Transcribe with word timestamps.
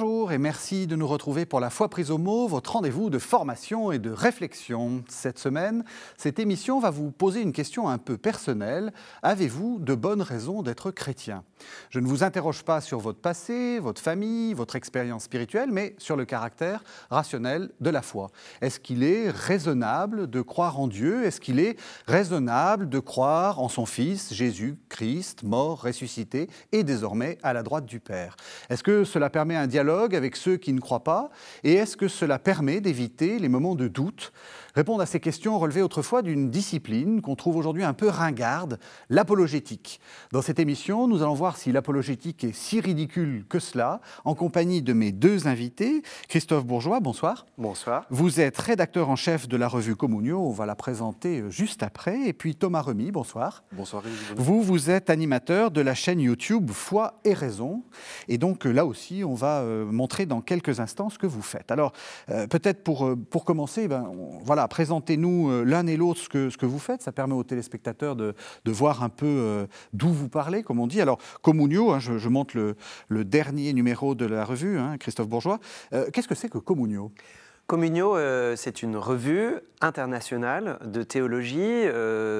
Bonjour 0.00 0.30
et 0.30 0.38
merci 0.38 0.86
de 0.86 0.94
nous 0.94 1.08
retrouver 1.08 1.44
pour 1.44 1.58
la 1.58 1.70
foi 1.70 1.88
prise 1.88 2.12
au 2.12 2.18
mot, 2.18 2.46
votre 2.46 2.74
rendez-vous 2.74 3.10
de 3.10 3.18
formation 3.18 3.90
et 3.90 3.98
de 3.98 4.12
réflexion. 4.12 5.02
Cette 5.08 5.40
semaine, 5.40 5.82
cette 6.16 6.38
émission 6.38 6.78
va 6.78 6.90
vous 6.90 7.10
poser 7.10 7.40
une 7.40 7.52
question 7.52 7.88
un 7.88 7.98
peu 7.98 8.16
personnelle. 8.16 8.92
Avez-vous 9.24 9.80
de 9.80 9.96
bonnes 9.96 10.22
raisons 10.22 10.62
d'être 10.62 10.92
chrétien? 10.92 11.42
Je 11.90 11.98
ne 11.98 12.06
vous 12.06 12.22
interroge 12.22 12.62
pas 12.62 12.80
sur 12.80 13.00
votre 13.00 13.18
passé, 13.18 13.80
votre 13.80 14.00
famille, 14.00 14.54
votre 14.54 14.76
expérience 14.76 15.24
spirituelle, 15.24 15.70
mais 15.72 15.96
sur 15.98 16.14
le 16.14 16.24
caractère 16.24 16.84
rationnel 17.10 17.70
de 17.80 17.90
la 17.90 18.02
foi. 18.02 18.30
Est-ce 18.60 18.78
qu'il 18.78 19.02
est 19.02 19.30
raisonnable 19.30 20.30
de 20.30 20.42
croire 20.42 20.78
en 20.78 20.86
Dieu? 20.86 21.24
Est-ce 21.24 21.40
qu'il 21.40 21.58
est 21.58 21.76
raisonnable 22.06 22.88
de 22.88 23.00
croire 23.00 23.58
en 23.58 23.68
son 23.68 23.84
Fils, 23.84 24.32
Jésus-Christ, 24.32 25.42
mort, 25.42 25.82
ressuscité 25.82 26.48
et 26.70 26.84
désormais 26.84 27.38
à 27.42 27.52
la 27.52 27.64
droite 27.64 27.86
du 27.86 27.98
Père? 27.98 28.36
Est-ce 28.70 28.84
que 28.84 29.02
cela 29.02 29.28
permet 29.28 29.56
un 29.56 29.66
dialogue 29.66 29.87
avec 29.88 30.36
ceux 30.36 30.56
qui 30.56 30.72
ne 30.72 30.80
croient 30.80 31.04
pas 31.04 31.30
Et 31.64 31.74
est-ce 31.74 31.96
que 31.96 32.08
cela 32.08 32.38
permet 32.38 32.80
d'éviter 32.80 33.38
les 33.38 33.48
moments 33.48 33.74
de 33.74 33.88
doute? 33.88 34.32
Répondre 34.78 35.02
à 35.02 35.06
ces 35.06 35.18
questions 35.18 35.58
relevait 35.58 35.82
autrefois 35.82 36.22
d'une 36.22 36.50
discipline 36.50 37.20
qu'on 37.20 37.34
trouve 37.34 37.56
aujourd'hui 37.56 37.82
un 37.82 37.94
peu 37.94 38.08
ringarde, 38.08 38.78
l'apologétique. 39.10 39.98
Dans 40.30 40.40
cette 40.40 40.60
émission, 40.60 41.08
nous 41.08 41.20
allons 41.20 41.34
voir 41.34 41.56
si 41.56 41.72
l'apologétique 41.72 42.44
est 42.44 42.54
si 42.54 42.78
ridicule 42.78 43.44
que 43.48 43.58
cela, 43.58 44.00
en 44.24 44.36
compagnie 44.36 44.80
de 44.80 44.92
mes 44.92 45.10
deux 45.10 45.48
invités. 45.48 46.04
Christophe 46.28 46.64
Bourgeois, 46.64 47.00
bonsoir. 47.00 47.46
Bonsoir. 47.58 48.06
Vous 48.10 48.38
êtes 48.38 48.56
rédacteur 48.56 49.10
en 49.10 49.16
chef 49.16 49.48
de 49.48 49.56
la 49.56 49.66
revue 49.66 49.96
Communio, 49.96 50.38
on 50.38 50.52
va 50.52 50.64
la 50.64 50.76
présenter 50.76 51.40
euh, 51.40 51.50
juste 51.50 51.82
après. 51.82 52.28
Et 52.28 52.32
puis 52.32 52.54
Thomas 52.54 52.82
Remy, 52.82 53.10
bonsoir. 53.10 53.64
Bonsoir. 53.72 54.04
Vous, 54.36 54.62
vous 54.62 54.90
êtes 54.90 55.10
animateur 55.10 55.72
de 55.72 55.80
la 55.80 55.96
chaîne 55.96 56.20
YouTube 56.20 56.70
Foi 56.70 57.18
et 57.24 57.34
Raison. 57.34 57.82
Et 58.28 58.38
donc 58.38 58.64
euh, 58.64 58.70
là 58.70 58.86
aussi, 58.86 59.24
on 59.24 59.34
va 59.34 59.58
euh, 59.58 59.84
montrer 59.86 60.24
dans 60.24 60.40
quelques 60.40 60.78
instants 60.78 61.10
ce 61.10 61.18
que 61.18 61.26
vous 61.26 61.42
faites. 61.42 61.72
Alors, 61.72 61.90
peut-être 62.28 62.84
pour, 62.84 63.16
pour 63.28 63.44
commencer, 63.44 63.88
ben, 63.88 64.12
voilà, 64.44 64.67
présentez-nous 64.68 65.50
euh, 65.50 65.64
l'un 65.64 65.86
et 65.86 65.96
l'autre 65.96 66.20
ce 66.20 66.28
que, 66.28 66.66
vous 66.66 66.78
faites. 66.78 67.02
Ça 67.02 67.12
permet 67.12 67.34
aux 67.34 67.44
téléspectateurs 67.44 68.14
de, 68.16 68.34
voir 68.66 69.02
un 69.02 69.08
peu 69.08 69.26
euh, 69.26 69.66
d'où 69.92 70.08
vous 70.08 70.28
parlez, 70.28 70.62
comme 70.62 70.78
on 70.78 70.86
dit. 70.86 71.00
Alors, 71.00 71.18
Comunio, 71.42 71.92
hein, 71.92 71.98
je, 71.98 72.28
montre 72.28 72.56
le, 73.08 73.24
dernier 73.24 73.72
numéro 73.72 74.14
de 74.14 74.26
la 74.26 74.44
revue, 74.44 74.78
hein, 74.78 74.96
Christophe 74.98 75.28
Bourgeois. 75.28 75.58
Euh, 75.92 76.08
qu'est-ce 76.12 76.28
que 76.28 76.34
c'est 76.34 76.48
que 76.48 76.58
Comunio? 76.58 77.10
Communio, 77.66 78.16
c'est 78.56 78.82
une 78.82 78.96
revue 78.96 79.56
internationale 79.82 80.78
de 80.86 81.02
théologie. 81.02 81.84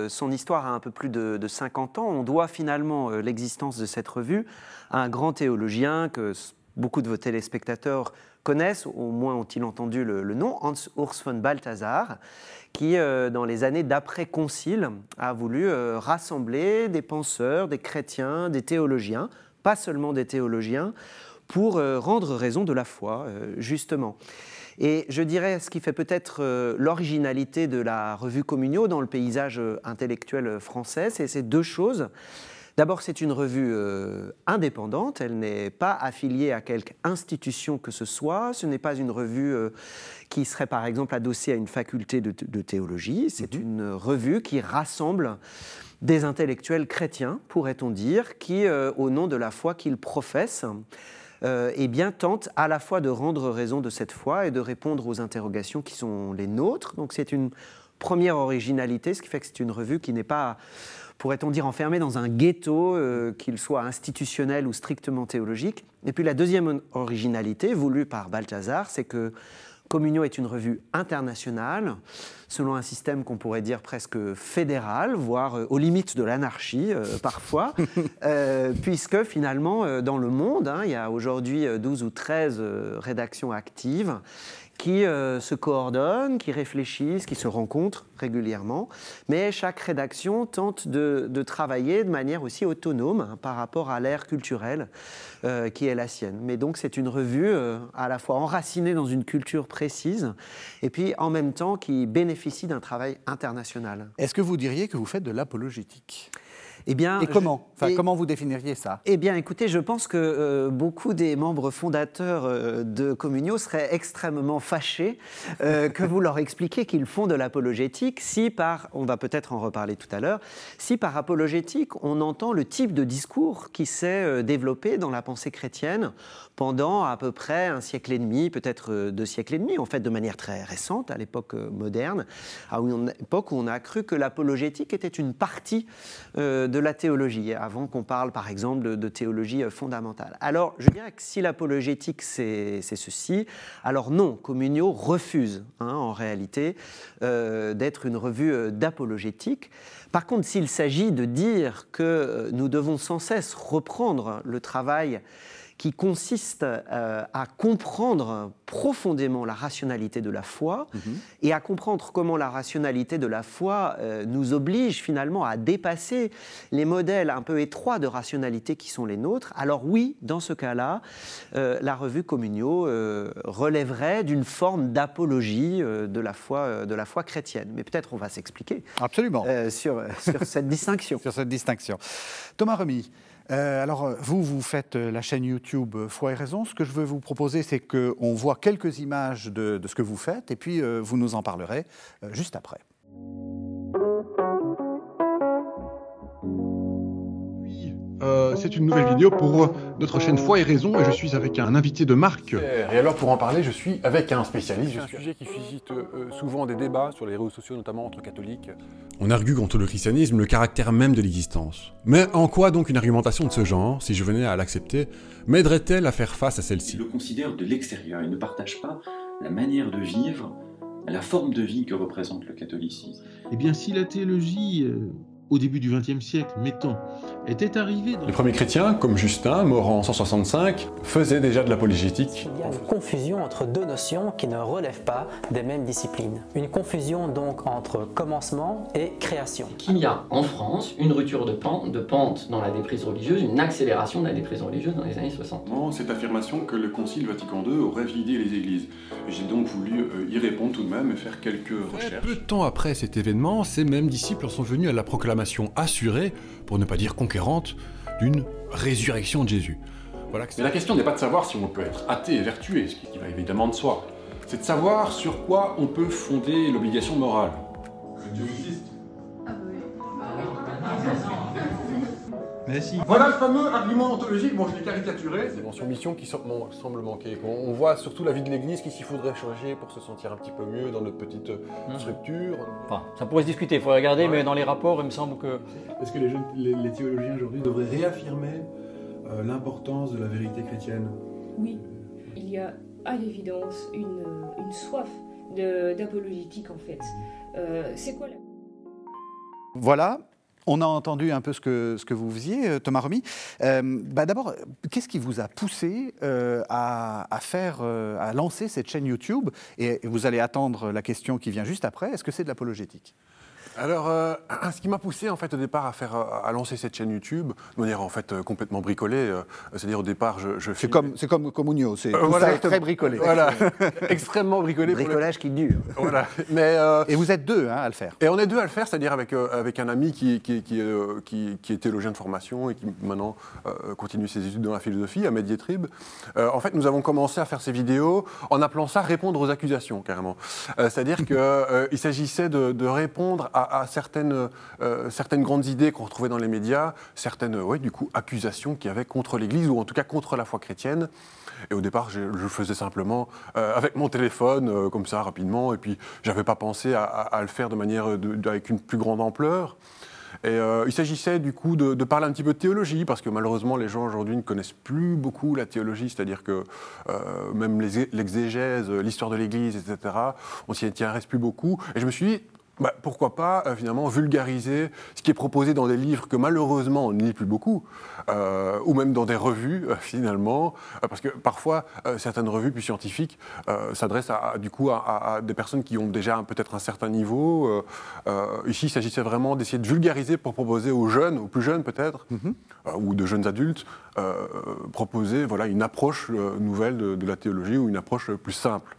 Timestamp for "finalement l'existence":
2.48-3.76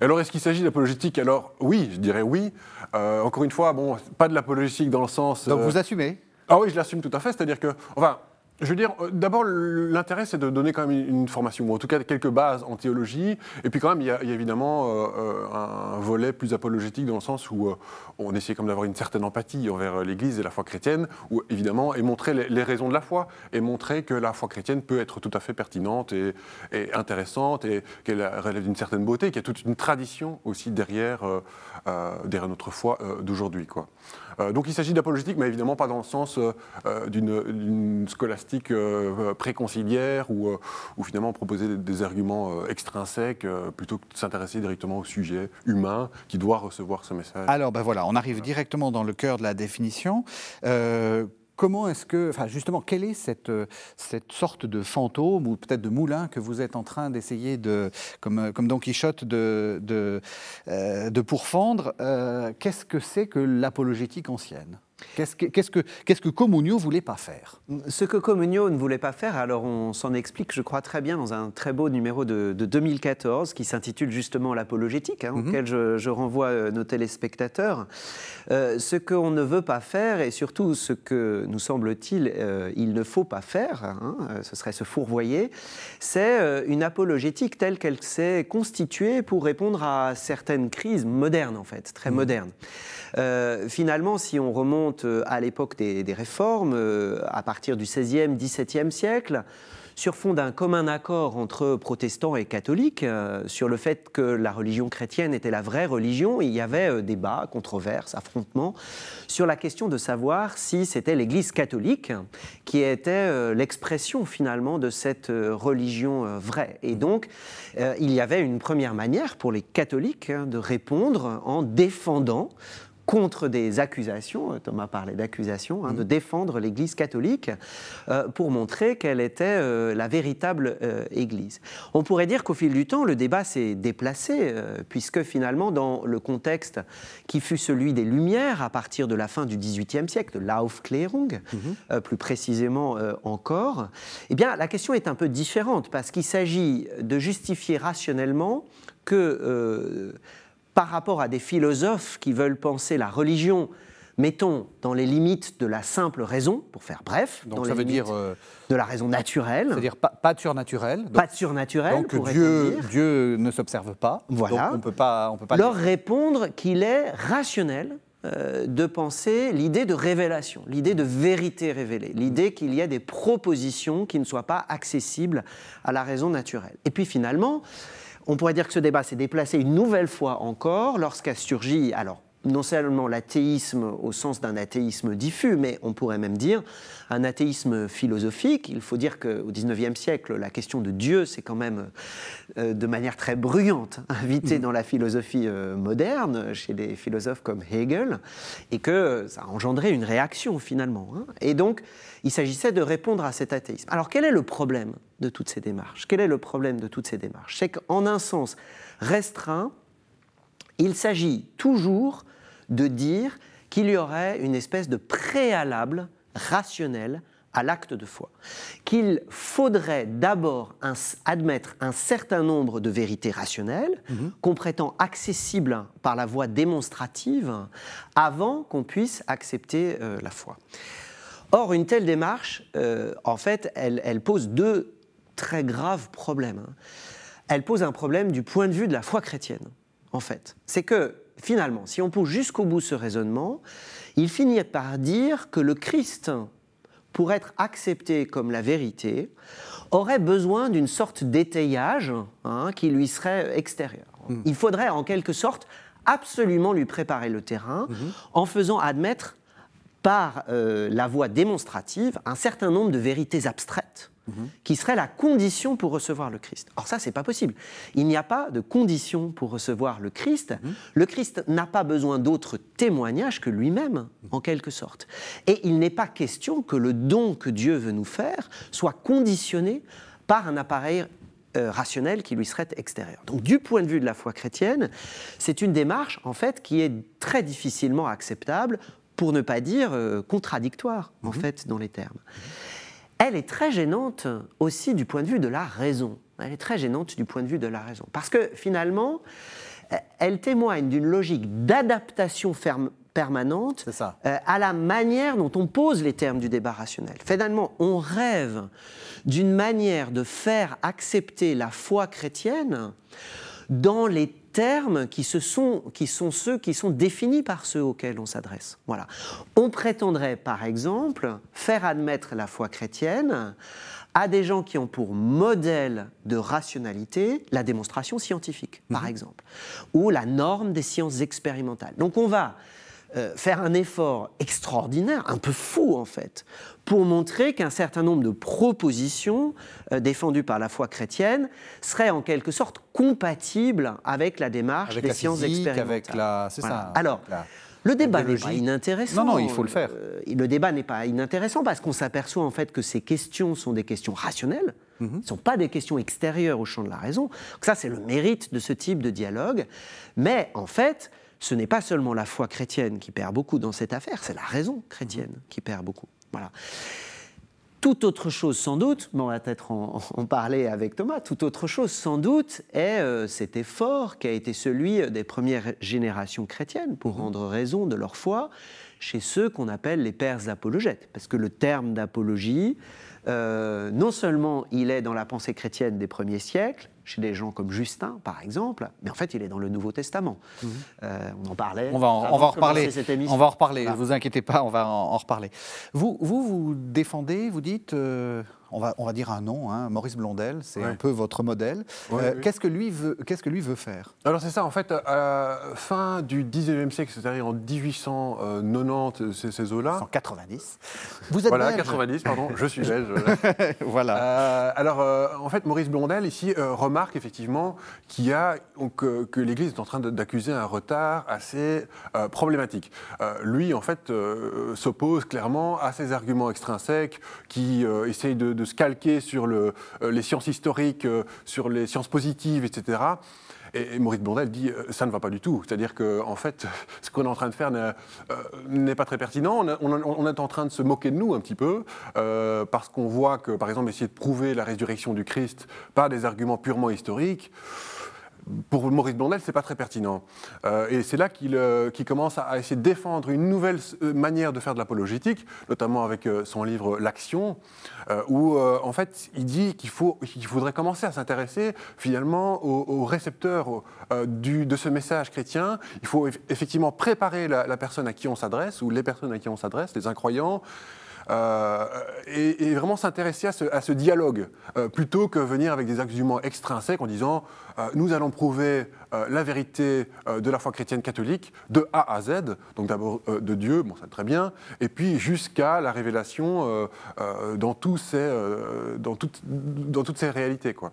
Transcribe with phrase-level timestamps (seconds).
[0.00, 1.18] Alors, est-ce qu'il s'agit d'apologétique?
[1.18, 2.52] Alors, oui, je dirais oui.
[2.94, 5.46] Euh, encore une fois, bon, pas de l'apologétique dans le sens.
[5.46, 6.18] Donc, vous euh, assumez?
[6.48, 7.32] Ah oui, je l'assume tout à fait.
[7.32, 8.18] C'est-à-dire que, enfin,
[8.60, 11.78] je veux dire, euh, d'abord, l'intérêt, c'est de donner quand même une formation, ou en
[11.78, 13.38] tout cas quelques bases en théologie.
[13.64, 17.14] Et puis quand même, il y a, évidemment euh, euh, un volet plus apologétique dans
[17.14, 17.74] le sens où
[18.18, 21.94] on essaie comme d'avoir une certaine empathie envers l'Église et la foi chrétienne, ou évidemment,
[21.94, 25.20] et montrer les, raisons de la foi, et montrer que la foi chrétienne peut être
[25.20, 26.34] tout à fait pertinente et,
[26.92, 31.20] intéressante, et qu'elle relève d'une certaine beauté, qu'il y a toute une tradition aussi derrière,
[32.24, 33.66] derrière notre foi d'aujourd'hui.
[33.66, 33.88] quoi.
[34.52, 36.38] Donc il s'agit d'apologétique, mais évidemment pas dans le sens
[37.08, 40.58] d'une scolastique euh, préconciliaire ou, euh,
[41.02, 43.46] finalement proposer des, arguments euh, extrinsèques
[43.76, 47.48] plutôt que de s'intéresser directement au sujet humain qui doit recevoir ce message.
[47.48, 50.24] Alors ben voilà, on arrive directement dans le cœur de la définition
[51.60, 53.52] comment est-ce que, enfin justement, quelle est cette,
[53.98, 57.90] cette sorte de fantôme ou peut-être de moulin que vous êtes en train d'essayer de,
[58.22, 60.22] comme, comme Don Quichotte, de, de,
[60.66, 61.92] de pourfendre
[62.58, 64.78] Qu'est-ce que c'est que l'apologétique ancienne?
[65.16, 67.60] Qu'est-ce que, qu'est-ce, que, qu'est-ce que Comunio ne voulait pas faire?
[67.88, 71.16] Ce que Comunio ne voulait pas faire, alors on s'en explique, je crois, très bien
[71.16, 75.48] dans un très beau numéro de, 2014 qui s'intitule justement L'apologétique, hein, mhm.
[75.48, 77.86] auquel je, renvoie euh, nos téléspectateurs.
[78.50, 82.92] Euh, ce qu'on ne veut pas faire et surtout ce que, nous semble-t-il, euh, il
[82.92, 85.50] ne faut pas faire, hein, ce serait se fourvoyer,
[85.98, 91.92] c'est une apologétique telle qu'elle s'est constituée pour répondre à certaines crises modernes, en fait,
[91.94, 92.16] très mhm.
[92.16, 92.50] modernes.
[93.68, 98.92] finalement, si on remonte euh, à l'époque des, réformes, euh, à partir du XVIe, XVIIe
[98.92, 99.44] siècle,
[100.00, 104.50] sur fond d'un commun accord entre protestants et catholiques euh, sur le fait que la
[104.50, 106.40] religion chrétienne était la vraie religion.
[106.40, 108.74] Il y avait euh, débat, controverses, affrontements
[109.26, 112.12] sur la question de savoir si c'était l'Église catholique
[112.64, 116.78] qui était l'expression finalement de cette religion vraie.
[116.82, 117.28] Et donc,
[117.78, 122.50] il y avait une première manière pour les catholiques hein, de répondre en défendant
[123.10, 127.50] contre des accusations, euh, Thomas parlait d'accusations, hein, de défendre l'Église catholique
[128.08, 131.60] euh, pour montrer qu'elle était euh, la véritable euh, Église.
[131.92, 134.54] On pourrait dire qu'au fil du temps, le débat s'est déplacé,
[134.88, 136.78] puisque finalement, dans le contexte
[137.26, 141.40] qui fut celui des Lumières à partir de la fin du XVIIIe siècle, de l'Aufklärung,
[141.90, 143.88] euh, plus précisément encore,
[144.28, 148.64] eh bien, la question est un peu différente, parce qu'il s'agit de justifier rationnellement
[149.04, 150.14] que
[150.80, 153.68] par rapport à des philosophes qui veulent penser la religion,
[154.16, 157.76] mettons, dans les limites de la simple raison, pour faire bref, Donc dans ça les
[157.76, 158.32] veut limites dire, euh,
[158.70, 161.04] de la raison naturelle, c'est-à-dire pas, pas de surnaturel.
[161.04, 162.88] Donc, pas de surnaturel, donc Dieu, dire.
[162.88, 164.24] Dieu ne s'observe pas.
[164.30, 164.68] Voilà.
[164.68, 165.58] Donc on peut pas, on peut pas.
[165.58, 172.12] leur répondre qu'il est rationnel euh, de penser l'idée de révélation, l'idée de vérité révélée,
[172.14, 175.44] l'idée qu'il y a des propositions qui ne soient pas accessibles
[175.84, 176.76] à la raison naturelle.
[176.86, 177.60] Et puis finalement,
[178.26, 182.22] on pourrait dire que ce débat s'est déplacé une nouvelle fois encore lorsqu'a surgi, alors
[182.44, 186.62] non seulement l'athéisme au sens d'un athéisme diffus, mais on pourrait même dire
[187.10, 188.68] un athéisme philosophique.
[188.68, 191.90] Il faut dire qu'au XIXe siècle, la question de Dieu, c'est quand même
[192.56, 197.62] euh, de manière très bruyante invitée dans la philosophie euh, moderne, chez des philosophes comme
[197.70, 198.20] Hegel,
[198.70, 201.12] et que ça a engendré une réaction finalement.
[201.16, 201.26] hein.
[201.40, 201.82] Et donc,
[202.24, 203.88] il s'agissait de répondre à cet athéisme.
[203.90, 206.06] Alors, quel est le problème de toutes ces démarches?
[206.06, 207.56] Quel est le problème de toutes ces démarches?
[207.58, 208.56] C'est qu'en un sens
[209.00, 209.72] restreint,
[210.80, 212.24] il s'agit toujours
[212.68, 217.22] de dire qu'il y aurait une espèce de préalable rationnel
[217.52, 218.30] à l'acte de foi.
[218.84, 220.76] Qu'il faudrait d'abord
[221.24, 224.02] admettre un certain nombre de vérités rationnelles
[224.40, 227.52] qu'on prétend accessibles par la voie démonstrative
[228.14, 230.58] avant qu'on puisse accepter euh, la foi.
[231.50, 234.94] Or, une telle démarche, euh, en fait, elle, elle pose deux
[235.34, 236.62] très graves problèmes.
[236.68, 236.74] hein.
[237.48, 239.66] Elle pose un problème du point de vue de la foi chrétienne,
[240.12, 240.56] en fait.
[240.66, 243.60] C'est que, finalement, si on pousse jusqu'au bout ce raisonnement,
[244.16, 246.30] il finit par dire que le Christ,
[247.12, 249.30] pour être accepté comme la vérité,
[249.90, 252.12] aurait besoin d'une sorte d'étayage
[252.44, 254.06] hein, qui lui serait extérieur.
[254.44, 255.66] Il faudrait, en quelque sorte,
[256.06, 257.88] absolument lui préparer le terrain
[258.32, 259.36] en faisant admettre
[260.02, 264.10] par euh, la voie démonstrative un certain nombre de vérités abstraites
[264.64, 266.68] qui seraient la condition pour recevoir le Christ.
[266.76, 267.54] Or ça, c'est pas possible.
[267.94, 270.54] Il n'y a pas de condition pour recevoir le Christ.
[270.94, 275.06] Le Christ n'a pas besoin d'autre témoignage que lui-même, en quelque sorte.
[275.46, 279.82] Et il n'est pas question que le don que Dieu veut nous faire soit conditionné
[280.26, 281.04] par un appareil
[281.56, 283.20] euh, rationnel qui lui serait extérieur.
[283.26, 284.90] Donc du point de vue de la foi chrétienne,
[285.38, 288.78] c'est une démarche en fait qui est très difficilement acceptable,
[289.20, 292.16] pour ne pas dire euh, contradictoire en fait dans les termes.
[293.22, 294.26] Elle est très gênante
[294.60, 296.18] aussi du point de vue de la raison.
[296.38, 298.06] Elle est très gênante du point de vue de la raison.
[298.12, 299.20] Parce que finalement,
[300.18, 303.84] elle témoigne d'une logique d'adaptation ferme- permanente
[304.24, 307.16] euh, à la manière dont on pose les termes du débat rationnel.
[307.24, 308.68] Finalement, on rêve
[309.26, 312.92] d'une manière de faire accepter la foi chrétienne
[313.68, 318.18] dans les termes qui, se sont, qui sont ceux qui sont définis par ceux auxquels
[318.18, 318.78] on s'adresse.
[318.86, 319.06] Voilà.
[319.56, 323.54] On prétendrait, par exemple, faire admettre la foi chrétienne
[324.14, 329.44] à des gens qui ont pour modèle de rationalité la démonstration scientifique, par exemple,
[329.94, 331.94] ou la norme des sciences expérimentales.
[331.96, 332.56] Donc on va
[333.16, 336.44] euh, faire un effort extraordinaire, un peu fou en fait,
[336.84, 339.54] pour montrer qu'un certain nombre de propositions
[339.92, 341.48] euh, défendues par la foi chrétienne
[341.80, 345.90] seraient en quelque sorte compatibles avec la démarche Avec des la sciences physique, expérimentales.
[345.90, 346.76] avec la- c'est Voilà.
[346.76, 347.46] ça, Alors, la-
[347.84, 349.24] le débat n'est pas inintéressant.
[349.24, 349.88] Non, non, il faut le faire.
[349.94, 353.72] Euh, le débat n'est pas inintéressant parce qu'on s'aperçoit en fait que ces questions sont
[353.72, 355.20] des questions rationnelles, Mhm.
[355.20, 357.22] ne sont pas des questions extérieures au champ de la raison.
[357.24, 359.66] Donc ça, c'est le mérite de ce type de dialogue.
[360.16, 363.92] Mais en fait, ce n'est pas seulement la foi chrétienne qui perd beaucoup dans cette
[363.92, 366.06] affaire, c'est la raison chrétienne qui perd beaucoup.
[366.32, 366.52] Voilà.
[367.80, 371.42] Toute autre chose, sans doute, mais on va peut-être en, en parler avec Thomas, toute
[371.42, 376.44] autre chose, sans doute, est euh, cet effort qui a été celui des premières générations
[376.44, 378.50] chrétiennes pour rendre raison de leur foi
[378.98, 381.08] chez ceux qu'on appelle les pères apologètes.
[381.14, 382.76] Parce que le terme d'apologie,
[383.28, 387.50] euh, non seulement il est dans la pensée chrétienne des premiers siècles, chez des gens
[387.50, 390.38] comme Justin, par exemple, mais en fait, il est dans le Nouveau Testament.
[390.62, 390.70] Mhm.
[391.02, 391.90] Euh, on en parlait.
[391.92, 392.88] On va en, on va en reparler.
[393.28, 393.86] On va en reparler.
[393.86, 395.50] Ne vous inquiétez pas, on va en, reparler.
[395.92, 397.94] Vous, vous, vous défendez, vous dites.
[397.94, 401.42] Euh, on va, on va dire un nom, hein, Maurice Blondel, c'est un peu votre
[401.42, 401.84] modèle.
[402.12, 404.14] Euh, qu'est-ce que lui veut, qu'est-ce que lui veut faire?
[404.24, 409.50] Alors c'est ça, en fait, à la fin du 19e siècle, c'est-à-dire en 1890, ces,
[409.50, 409.98] ces eaux-là.
[409.98, 410.78] 190.
[411.30, 413.08] Vous êtes Voilà, 90, pardon, je suis belge.
[413.80, 414.22] voilà.
[414.22, 417.76] Euh, alors, euh, en fait, Maurice Blondel, ici, remarque effectivement
[418.08, 418.56] qu'il y a,
[418.96, 421.86] que, que l'Église est en train d'accuser un retard assez
[422.30, 422.92] problématique.
[423.42, 424.12] lui, en fait,
[424.74, 430.22] s'oppose clairement à ces arguments extrinsèques qui essayent de de se calquer sur euh, les
[430.22, 432.98] sciences historiques, euh, sur les sciences positives, etc.
[433.74, 435.62] Et, Maurice Blondel dit euh, ça ne va pas du tout.
[435.66, 436.66] C'est-à-dire que en fait,
[437.02, 437.70] ce qu'on est en train de faire
[438.68, 439.64] n'est pas très pertinent.
[439.80, 443.38] On, est en train de se moquer de nous un petit peu parce qu'on voit
[443.38, 447.50] que, par exemple, essayer de prouver la résurrection du Christ par des arguments purement historiques
[448.68, 450.22] pour Maurice Blondel, c'est pas très pertinent.
[450.64, 454.52] Euh, et c'est là qu'il euh, commence à, essayer de défendre une nouvelle euh, manière
[454.52, 457.56] de faire de l'apologétique, notamment avec son livre L'Action,
[458.28, 464.88] où en fait il dit qu'il faudrait commencer à s'intéresser finalement aux, récepteurs de ce
[464.88, 465.78] message chrétien.
[466.02, 469.48] Il faut effectivement préparer la, personne à qui on s'adresse, ou les personnes à qui
[469.48, 470.62] on s'adresse, les incroyants,
[471.28, 474.48] et, vraiment s'intéresser à, ce, dialogue,
[474.92, 477.44] plutôt que venir avec des arguments extrinsèques en disant
[477.94, 478.86] nous allons prouver
[479.28, 483.82] la vérité de la foi chrétienne catholique de A à Z, donc d'abord de Dieu,
[483.82, 486.88] bon ça très bien, et puis jusqu'à la révélation
[487.56, 488.30] dans, tous ces,
[488.98, 490.74] dans, dans toutes ces réalités.
[490.74, 490.92] Quoi.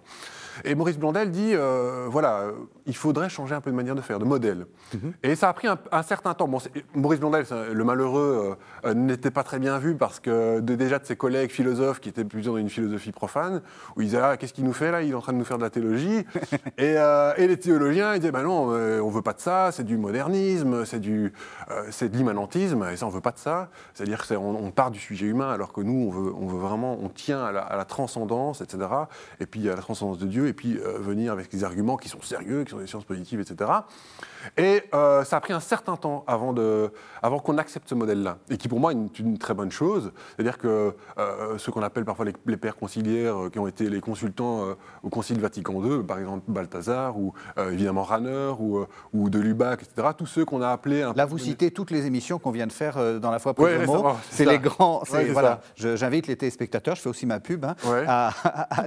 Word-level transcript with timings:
Et 0.63 0.75
Maurice 0.75 0.97
Blondel 0.97 1.31
dit, 1.31 1.51
euh, 1.53 2.07
voilà, 2.09 2.47
il 2.85 2.95
faudrait 2.95 3.29
changer 3.29 3.55
un 3.55 3.61
peu 3.61 3.71
de 3.71 3.75
manière 3.75 3.95
de 3.95 4.01
faire, 4.01 4.19
de 4.19 4.25
modèle. 4.25 4.65
Mhm. 4.93 5.13
Et 5.23 5.35
ça 5.35 5.49
a 5.49 5.53
pris 5.53 5.67
un, 5.67 6.03
certain 6.03 6.33
temps. 6.33 6.47
Bon, 6.47 6.59
Maurice 6.95 7.19
Blondel, 7.19 7.45
le 7.71 7.83
malheureux, 7.83 8.57
euh, 8.85 8.93
n'était 8.93 9.31
pas 9.31 9.43
très 9.43 9.59
bien 9.59 9.77
vu 9.79 9.95
parce 9.95 10.19
que 10.19 10.59
déjà 10.59 10.99
de 10.99 11.05
ses 11.05 11.15
collègues 11.15 11.51
philosophes 11.51 11.99
qui 11.99 12.09
étaient 12.09 12.23
plutôt 12.23 12.51
dans 12.51 12.57
une 12.57 12.69
philosophie 12.69 13.11
profane, 13.11 13.61
où 13.95 14.01
ils 14.01 14.05
disaient, 14.05 14.21
ah, 14.21 14.37
qu'est-ce 14.37 14.53
qu'il 14.53 14.63
nous 14.63 14.73
fait 14.73 14.91
là? 14.91 15.01
Il 15.01 15.11
est 15.11 15.15
en 15.15 15.21
train 15.21 15.33
de 15.33 15.37
nous 15.37 15.45
faire 15.45 15.57
de 15.57 15.63
la 15.63 15.69
théologie. 15.69 16.25
Euh, 16.79 17.33
et, 17.37 17.47
les 17.47 17.57
théologiens, 17.57 18.13
ils 18.13 18.19
disaient, 18.19 18.31
ben 18.31 18.43
non, 18.43 18.69
on 18.69 19.09
veut 19.09 19.21
pas 19.21 19.33
de 19.33 19.39
ça, 19.39 19.71
c'est 19.71 19.83
du 19.83 19.97
modernisme, 19.97 20.85
c'est 20.85 20.99
de 20.99 21.31
l'immanentisme, 22.17 22.85
et 22.91 22.97
ça, 22.97 23.05
on 23.05 23.09
veut 23.09 23.21
pas 23.21 23.31
de 23.31 23.39
ça. 23.39 23.69
C'est-à-dire 23.93 24.27
qu'on 24.27 24.55
on 24.55 24.71
part 24.71 24.91
du 24.91 24.99
sujet 24.99 25.25
humain 25.25 25.51
alors 25.51 25.73
que 25.73 25.81
nous, 25.81 26.07
on 26.07 26.11
veut, 26.11 26.33
on 26.35 26.47
veut 26.47 26.59
vraiment, 26.59 26.97
on 27.01 27.09
tient 27.09 27.43
à 27.43 27.51
la, 27.51 27.85
transcendance, 27.85 28.61
etc. 28.61 28.87
Et 29.39 29.45
puis 29.45 29.69
à 29.69 29.75
la 29.75 29.81
transcendance 29.81 30.17
de 30.17 30.25
Dieu 30.27 30.47
et 30.47 30.53
puis 30.53 30.77
euh, 30.77 30.97
venir 30.99 31.31
avec 31.31 31.49
des 31.49 31.63
arguments 31.63 31.97
qui 31.97 32.09
sont 32.09 32.21
sérieux, 32.21 32.63
qui 32.63 32.71
sont 32.71 32.79
des 32.79 32.87
sciences 32.87 33.05
positives, 33.05 33.39
etc. 33.39 33.71
Et 34.57 34.83
euh, 34.93 35.23
ça 35.23 35.37
a 35.37 35.39
pris 35.39 35.53
un 35.53 35.59
certain 35.59 35.95
temps 35.95 36.23
avant, 36.27 36.53
avant 37.21 37.39
qu'on 37.39 37.57
accepte 37.57 37.89
ce 37.89 37.95
modèle-là, 37.95 38.37
et 38.49 38.57
qui 38.57 38.67
pour 38.67 38.79
moi 38.79 38.91
est 38.91 39.19
une, 39.19 39.37
très 39.37 39.53
bonne 39.53 39.71
chose. 39.71 40.11
C'est-à-dire 40.35 40.57
que 40.57 40.93
euh, 41.17 41.57
ce 41.57 41.71
qu'on 41.71 41.81
appelle 41.81 42.05
parfois 42.05 42.25
les, 42.25 42.57
pères 42.57 42.75
conciliaires, 42.75 43.49
qui 43.51 43.59
ont 43.59 43.67
été 43.67 43.89
les 43.89 44.01
consultants 44.01 44.75
au 45.03 45.09
Concile 45.09 45.39
Vatican 45.39 45.81
II, 45.83 46.03
par 46.03 46.19
exemple 46.19 46.43
Balthazar, 46.67 47.17
ou 47.17 47.33
évidemment 47.71 48.03
Ranner, 48.03 48.53
ou, 48.59 48.85
ou 49.13 49.29
de 49.29 49.39
Lubac, 49.39 49.83
etc., 49.83 50.09
tous 50.17 50.25
ceux 50.25 50.45
qu'on 50.45 50.61
a 50.61 50.69
appelés... 50.69 51.05
Là, 51.15 51.25
vous 51.25 51.37
citez 51.37 51.71
toutes 51.71 51.91
les 51.91 52.05
émissions 52.05 52.39
qu'on 52.39 52.51
vient 52.51 52.67
de 52.67 52.71
faire 52.71 53.19
dans 53.19 53.31
la 53.31 53.39
foi 53.39 53.53
pour 53.53 53.67
c'est 54.29 54.45
les 54.45 54.59
grands... 54.59 55.03
voilà, 55.31 55.61
j'invite 55.75 56.27
les 56.27 56.35
téléspectateurs, 56.35 56.95
je 56.95 57.01
fais 57.01 57.09
aussi 57.09 57.25
ma 57.25 57.39
pub, 57.39 57.65
hein, 57.65 57.75
à, 58.07 58.31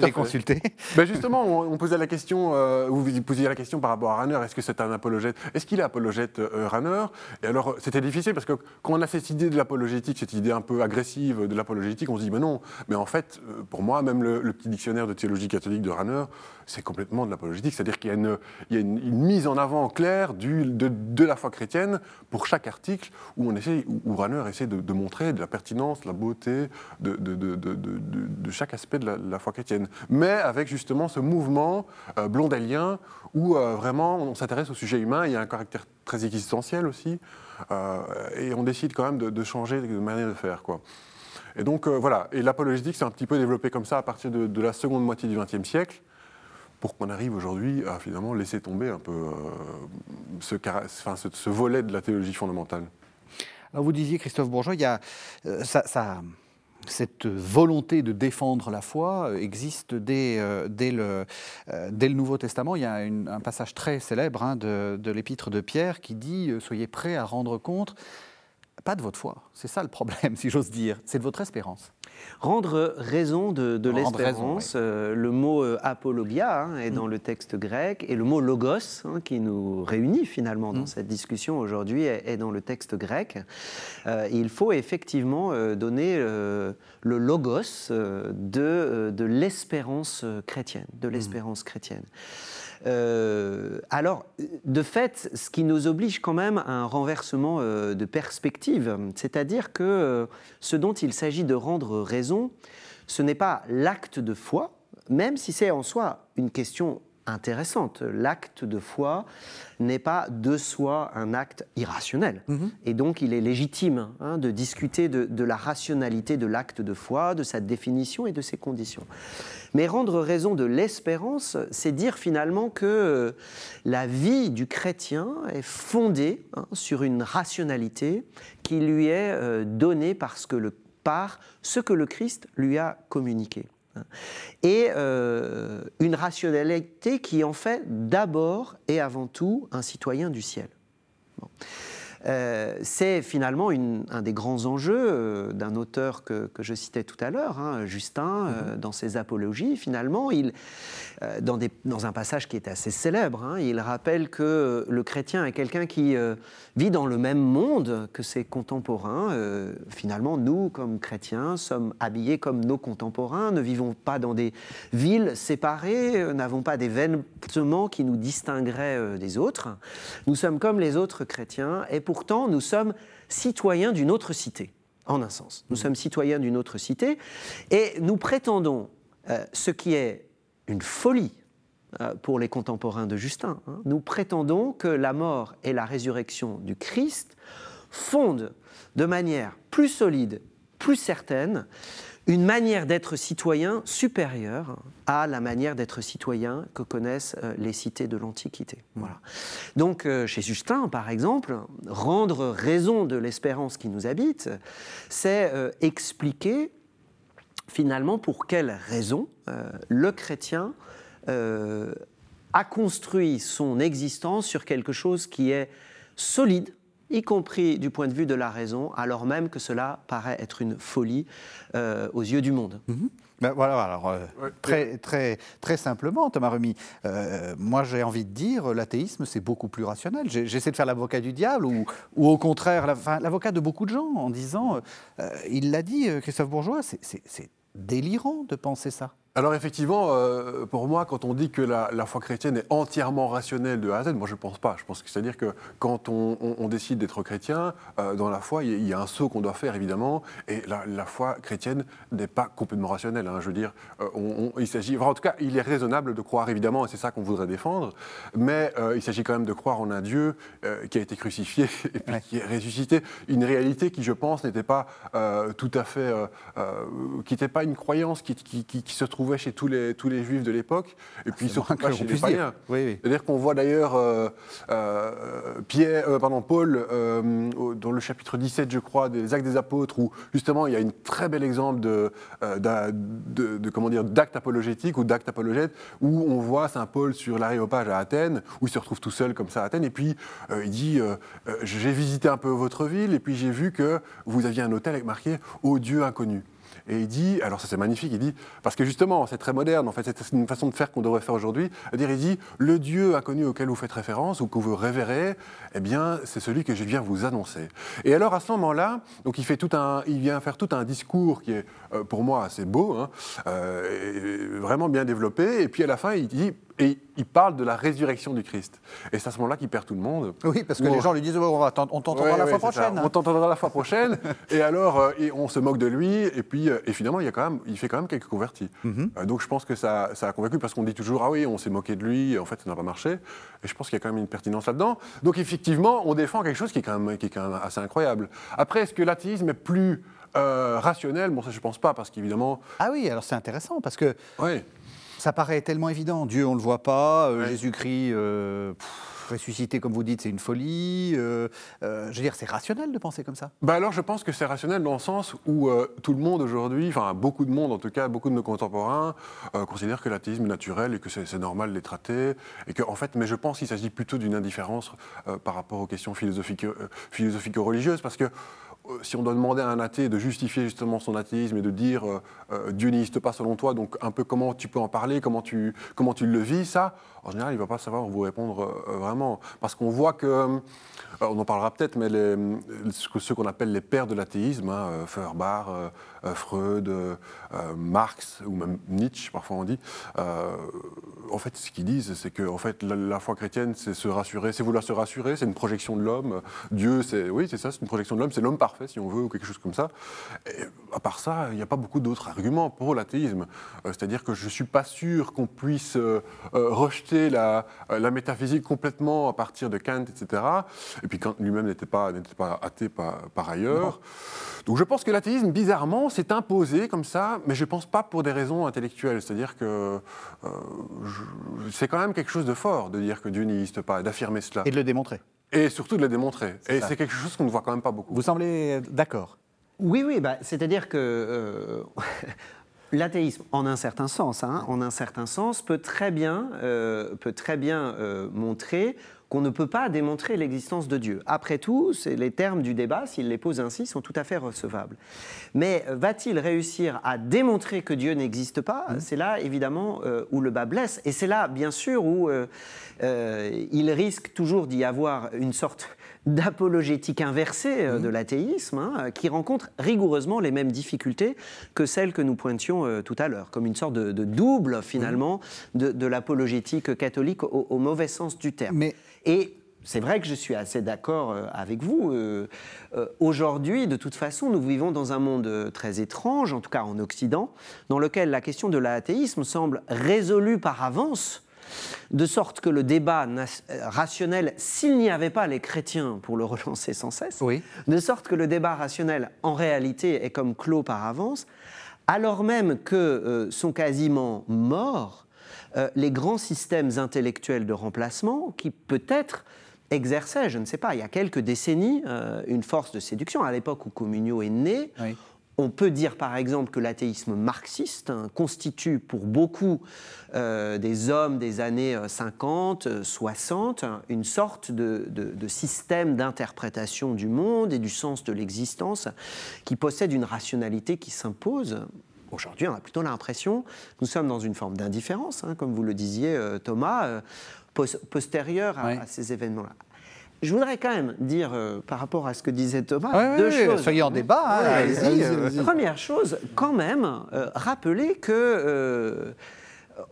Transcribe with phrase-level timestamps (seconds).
[0.01, 0.61] les consulter.
[0.97, 4.39] Ben justement, on, posait la question, euh, vous posiez la question par rapport à Ranner,
[4.45, 5.37] est-ce que c'est un apologète?
[5.55, 7.07] Est-ce qu'il est apologète euh, Ranner?
[7.43, 10.53] Et alors, c'était difficile parce que quand on a cette idée de l'apologétique, cette idée
[10.53, 13.83] un peu agressive de l'apologétique, on se dit, mais non, mais en fait, euh, pour
[13.83, 16.25] moi, même le, petit dictionnaire de théologie catholique de Ranner,
[16.71, 21.37] c'est complètement de l'apologétique, c'est-à-dire qu'il y a, une, mise en avant claire de, la
[21.37, 25.47] foi chrétienne pour chaque article où, on essaie, où, Ranner essaie de, montrer de la
[25.47, 26.69] pertinence, de la beauté
[27.01, 31.87] de, chaque aspect de la, foi chrétienne, mais avec justement ce mouvement
[32.19, 32.99] euh, blondélien
[33.35, 36.87] où euh, vraiment on s'intéresse au sujet humain, il y a un caractère très existentiel
[36.87, 37.19] aussi,
[37.71, 38.03] euh,
[38.37, 40.63] et on décide quand même de, changer de manière de faire.
[40.63, 40.81] Quoi.
[41.57, 44.61] Et donc voilà, et l'apologétique s'est un petit peu développé comme ça à partir de,
[44.61, 46.01] la seconde moitié du XXe siècle,
[46.81, 49.31] pour qu'on arrive aujourd'hui à finalement laisser tomber un peu
[50.41, 52.85] ce, enfin, ce, volet de la théologie fondamentale.
[53.73, 55.01] Alors vous disiez, Christophe Bourgeois, il y a,
[55.65, 56.23] ça
[56.87, 61.27] cette volonté de défendre la foi euh, existe dès, euh, le,
[61.73, 62.77] euh, Nouveau Testament.
[62.77, 66.87] Il y a un passage très célèbre hein, de l'épître de Pierre qui dit Soyez
[66.87, 67.95] prêts à rendre compte
[68.85, 69.43] pas de votre foi.
[69.53, 70.99] C'est ça le problème, si j'ose dire.
[71.05, 71.93] C'est de votre espérance.
[72.41, 74.73] Rendre raison de, l'espérance.
[74.75, 77.11] Euh, le mot euh, apologia hein, est dans mm.
[77.11, 80.87] le texte grec et le mot logos, hein, qui nous réunit finalement dans mm.
[80.87, 83.39] cette discussion aujourd'hui, est, dans le texte grec.
[84.07, 91.13] Euh, il faut effectivement donner le logos de, de l'espérance chrétienne, de mm.
[91.13, 92.05] l'espérance chrétienne.
[92.87, 94.25] Euh, alors,
[94.65, 99.73] de fait, ce qui nous oblige quand même à un renversement euh, de perspective, c'est-à-dire
[99.73, 100.27] que euh,
[100.61, 102.51] ce dont il s'agit de rendre raison,
[103.07, 104.73] ce n'est pas l'acte de foi,
[105.09, 108.03] même si c'est en soi une question intéressante.
[108.03, 109.25] L'acte de foi
[109.79, 112.43] n'est pas de soi un acte irrationnel.
[112.49, 112.71] Mhm.
[112.85, 116.95] Et donc il est légitime hein, de discuter de, de la rationalité de l'acte de
[116.95, 119.07] foi, de sa définition et de ses conditions.
[119.75, 123.33] Mais rendre raison de l'espérance, c'est dire finalement que euh,
[123.85, 128.25] la vie du chrétien est fondée hein, sur une rationalité
[128.63, 132.99] qui lui est euh, donnée parce que le, par ce que le Christ lui a
[133.09, 133.67] communiqué.
[134.63, 140.69] Et euh, une rationalité qui en fait d'abord et avant tout un citoyen du ciel.
[142.27, 147.03] Euh, c'est finalement une- un des grands enjeux euh, d'un auteur que, que je citais
[147.03, 149.77] tout à l'heure, hein, Justin, euh, dans ses apologies.
[149.77, 150.53] Finalement, il,
[151.41, 155.45] dans, des- dans un passage qui est assez célèbre, hein, il rappelle que le chrétien
[155.47, 156.15] est quelqu'un qui
[156.77, 159.35] vit dans le même monde que ses contemporains.
[159.89, 164.53] Finalement, nous, comme chrétiens, sommes habillés comme nos contemporains, ne vivons pas dans des
[164.93, 169.69] villes séparées, n'avons pas des vêtements qui nous distingueraient des autres.
[170.27, 172.95] Nous sommes comme les autres chrétiens et pourtant nous sommes
[173.29, 174.73] citoyens d'une autre cité,
[175.07, 175.65] en un sens.
[175.71, 177.19] Nous sommes citoyens d'une autre cité
[177.71, 178.91] et nous prétendons
[179.29, 180.29] euh, ce qui est
[180.67, 181.33] une folie
[182.01, 183.61] euh, pour les contemporains de Justin.
[183.69, 183.81] hein.
[183.85, 187.37] Nous prétendons que la mort et la résurrection du Christ
[187.91, 188.53] fondent
[188.97, 190.43] de manière plus solide,
[190.81, 191.67] plus certaine,
[192.31, 198.07] une manière d'être citoyen supérieure à la manière d'être citoyen que connaissent euh, les cités
[198.07, 198.85] de l'Antiquité.
[198.95, 199.19] Voilà.
[199.75, 204.49] Donc, euh, chez Justin, par exemple, rendre raison de l'espérance qui nous habite,
[205.09, 206.71] c'est euh, expliquer
[207.67, 210.75] finalement pour quelle raison euh, le chrétien
[212.53, 215.71] a construit son existence sur quelque chose qui est
[216.17, 216.75] solide,
[217.11, 220.63] y compris du point de vue de la raison, alors même que cela paraît être
[220.63, 221.27] une folie
[221.75, 222.81] euh, aux yeux du monde.
[223.41, 224.27] Ben voilà, alors euh,
[224.61, 226.75] très, très, très simplement, Thomas Remy,
[227.07, 230.29] euh, moi j'ai envie de dire l'athéisme c'est beaucoup plus rationnel.
[230.31, 233.61] J'ai- J'essaie de faire l'avocat du diable ou, ou au contraire la- enfin, l'avocat de
[233.61, 234.81] beaucoup de gens en disant,
[235.21, 239.13] euh, il l'a dit Christophe Bourgeois, c'est- c'est c'est délirant de penser ça.
[239.37, 243.29] Alors effectivement, euh, pour moi, quand on dit que la, la foi chrétienne est entièrement
[243.29, 244.75] rationnelle de A à Z, moi je ne pense pas.
[244.77, 248.41] Je pense que c'est-à-dire que quand on, on- on décide d'être chrétien, euh, dans la
[248.41, 250.85] foi, il y a- il y, a un saut qu'on doit faire évidemment, et la,
[250.85, 253.29] la foi chrétienne n'est pas complètement rationnelle.
[253.29, 253.39] hein.
[253.41, 256.23] je veux dire, euh, on- il s'agit, enfin, en tout cas, il est raisonnable de
[256.23, 257.95] croire évidemment, et c'est ça qu'on voudrait défendre,
[258.37, 260.35] mais il s'agit quand même de croire en un Dieu
[260.91, 263.01] qui a été crucifié et puis qui est ressuscité.
[263.29, 264.87] Une réalité qui, je pense, n'était pas
[265.57, 266.13] tout à fait,
[267.25, 270.09] qui n'était pas une croyance qui, qui- qui- qui se trouvait chez tous les, tous
[270.09, 272.55] les juifs de l'époque, et puis C'est surtout pas chez les païens.
[272.71, 272.99] Oui, oui.
[273.03, 274.31] C'est-à-dire qu'on voit d'ailleurs euh,
[274.71, 276.87] euh, Pierre, euh, pardon, Paul,
[277.59, 280.77] au- dans le chapitre 17, je crois, des Actes des Apôtres, où justement il y
[280.77, 282.11] a un très bel exemple de,
[282.57, 287.13] d'a- de, de, comment dire, d'acte apologétique ou d'acte apologète, où on voit Saint Paul
[287.13, 289.91] sur l'aréopage à Athènes, où il se retrouve tout seul comme ça à Athènes, et
[289.91, 290.17] puis
[290.65, 290.99] il dit
[291.63, 294.95] J'ai visité un peu votre ville, et puis j'ai vu que vous aviez un hôtel
[294.95, 296.43] avec marqué Ô Dieu inconnu.
[296.91, 299.87] Et il dit, alors ça c'est magnifique, il dit, parce que justement c'est très moderne,
[299.87, 303.15] en fait c'est une façon de faire qu'on devrait faire aujourd'hui, il dit, le Dieu
[303.15, 305.37] inconnu auquel vous faites référence ou que vous révérez,
[305.75, 307.69] eh bien c'est celui que je viens vous annoncer.
[308.05, 309.45] Et alors à ce moment-là, donc il,
[310.19, 311.65] vient faire tout un discours qui est
[312.09, 313.11] pour moi assez beau, hein,
[313.47, 317.65] euh, vraiment bien développé, et puis à la fin il dit, et il parle de
[317.65, 318.81] la résurrection du Christ.
[319.13, 320.35] Et c'est à ce moment-là qu'il perd tout le monde.
[320.45, 322.81] Oui, parce que les gens lui disent Oh, on, t'entendra Ouais, la ouais, fois c'est
[322.81, 323.01] prochaine.
[323.05, 324.19] On t'entendra la fois prochaine.
[324.51, 326.11] et alors, euh, et on se moque de lui.
[326.11, 328.27] Et puis, euh, et finalement, il, y a quand même, il fait quand même quelques
[328.29, 328.71] convertis.
[328.85, 329.11] Mhm.
[329.19, 331.45] Euh, donc, je pense que ça, ça a convaincu parce qu'on dit toujours Ah oui,
[331.45, 332.39] on s'est moqué de lui.
[332.39, 333.19] En fait, ça n'a pas marché.
[333.63, 334.97] Et je pense qu'il y a quand même une pertinence là-dedans.
[335.23, 337.81] Donc, effectivement, on défend quelque chose qui est quand même, qui est quand même assez
[337.81, 338.31] incroyable.
[338.57, 340.03] Après, est-ce que l'athéisme est plus
[340.37, 342.61] euh, rationnel Bon, ça, je pense pas parce qu'évidemment.
[342.79, 344.65] Ah oui, alors c'est intéressant parce que Ouais.
[345.19, 346.27] ça paraît tellement évident.
[346.27, 347.29] Dieu, on ne le voit pas.
[347.29, 348.73] euh, Jésus-Christ, euh,
[349.31, 351.13] ressuscité, comme vous dites, c'est une folie.
[351.17, 351.47] euh,
[351.85, 353.51] euh, je veux dire, c'est rationnel de penser comme ça.
[353.63, 356.43] Bah alors je pense que c'est rationnel dans le sens où euh, tout le monde
[356.43, 359.15] aujourd'hui, enfin beaucoup de monde en tout cas, beaucoup de nos contemporains
[359.69, 362.33] considèrent que l'athéisme est naturel et que c'est normal d'être athée
[362.67, 364.91] et que en fait, mais je pense qu'il s'agit plutôt d'une indifférence
[365.45, 366.75] par rapport aux questions philosophiques, euh,
[367.13, 368.25] philosophico-religieuses parce que
[369.03, 372.07] si on doit demander à un athée de justifier justement son athéisme et de dire
[372.07, 372.23] euh,
[372.53, 375.43] euh, Dieu n'existe pas selon toi, donc un peu comment tu peux en parler, comment
[375.43, 379.41] tu, le vis, ça, en général, il ne va pas savoir vous répondre euh, vraiment.
[379.61, 380.59] Parce qu'on voit que, euh,
[381.21, 382.37] on en parlera peut-être, mais les,
[382.91, 385.89] ceux qu'on appelle les pères de l'athéisme, hein, euh, Feuerbach, euh,
[386.25, 387.17] euh, Freud, euh,
[387.55, 389.79] euh, Marx, ou même Nietzsche, parfois on dit,
[390.19, 390.57] euh,
[391.31, 394.53] en fait, ce qu'ils disent, c'est que en fait, la, foi chrétienne, c'est se rassurer,
[394.53, 396.43] c'est vouloir se rassurer, c'est une projection de l'homme.
[396.71, 398.89] Dieu, c'est, oui, c'est ça, c'est une projection de l'homme, c'est l'homme parfait.
[398.89, 399.89] si on veut, ou quelque chose comme ça.
[400.93, 403.47] À part ça, il n'y a pas beaucoup d'autres arguments pour l'athéisme.
[403.87, 406.23] Euh, C'est-à-dire que je ne suis pas sûr qu'on puisse euh,
[406.55, 410.43] euh, rejeter la, euh, métaphysique complètement à partir de Kant, etc.
[411.03, 414.01] Et puis Kant lui-même n'était pas, n'était pas athée par, par ailleurs.
[414.65, 418.03] Donc je pense que l'athéisme, bizarrement, s'est imposé comme ça, mais je ne pense pas
[418.03, 419.21] pour des raisons intellectuelles.
[419.21, 419.99] C'est-à-dire que
[420.45, 420.49] euh,
[421.73, 424.63] c'est quand même quelque chose de fort de dire que Dieu n'existe pas, d'affirmer cela.
[424.65, 425.21] Et de le démontrer.
[425.53, 426.55] Et surtout de le démontrer.
[426.69, 428.15] Et c'est quelque chose qu'on ne voit quand même pas beaucoup.
[428.15, 429.37] Vous semblez d'accord
[429.81, 431.83] Oui, oui, bah, c'est-à-dire que euh,
[432.93, 437.33] l'athéisme, en un certain sens, hein, en un certain sens, peut très bien, euh, peut
[437.33, 438.97] très bien euh, montrer
[439.31, 441.23] qu'on ne peut pas démontrer l'existence de Dieu.
[441.25, 444.97] Après tout, les termes du débat, s'il les pose ainsi, sont tout à fait recevables.
[445.55, 448.87] Mais euh, va-t-il réussir à démontrer que Dieu n'existe pas?
[448.99, 451.01] C'est là, évidemment, euh, où le bas blesse.
[451.05, 452.47] Et c'est là, bien sûr, où euh,
[453.03, 455.89] euh, il risque toujours d'y avoir une sorte
[456.27, 461.37] d'apologétique inversée euh, de l'athéisme, hein, qui rencontre rigoureusement les mêmes difficultés
[461.75, 464.83] que celles que nous pointions euh, tout à l'heure, comme une sorte de, de double,
[464.83, 465.41] finalement,
[465.75, 468.91] de, de l'apologétique catholique au, au mauvais sens du terme.
[469.25, 469.55] Et
[469.85, 472.13] c'est vrai que je suis assez d'accord euh, avec vous.
[472.13, 472.49] Euh,
[472.95, 476.83] euh, Aujourd'hui, de toute façon, nous vivons dans un monde très étrange, en tout cas
[476.83, 477.53] en Occident,
[477.89, 481.45] dans lequel la question de l'athéisme semble résolue par avance,
[482.11, 483.27] de sorte que le débat
[483.83, 487.43] rationnel, s'il n'y avait pas les chrétiens pour le relancer sans cesse,
[487.87, 491.47] de sorte que le débat rationnel, en réalité, est comme clos par avance,
[492.07, 495.27] alors même que euh, sont quasiment morts
[495.77, 499.45] euh, les grands systèmes intellectuels de remplacement qui peut-être
[499.91, 503.43] exerçaient, je ne sais pas, il y a quelques décennies, euh, une force de séduction.
[503.43, 504.93] À l'époque où Communio est né,
[505.59, 509.81] on peut dire par exemple que l'athéisme marxiste hein, constitue pour beaucoup
[510.35, 515.49] euh, des hommes des années euh, 50, euh, 60, hein, une sorte de, de- de
[515.49, 519.09] système d'interprétation du monde et du sens de l'existence
[519.65, 521.81] qui possède une rationalité qui s'impose.
[522.33, 523.69] Aujourd'hui, on a plutôt l'impression que
[524.03, 527.21] nous sommes dans une forme d'indifférence, hein, comme vous le disiez, euh, Thomas, euh,
[527.75, 529.73] pos- postérieure à, à ces événements-là.
[530.43, 533.49] Je voudrais quand même dire, euh, par rapport à ce que disait Thomas, Ouais, deux
[533.51, 533.83] ouais, choses.
[533.83, 535.63] soyez en débat, hein, allez-y, allez-y, euh.
[535.65, 539.35] Première chose, quand même, euh, rappeler que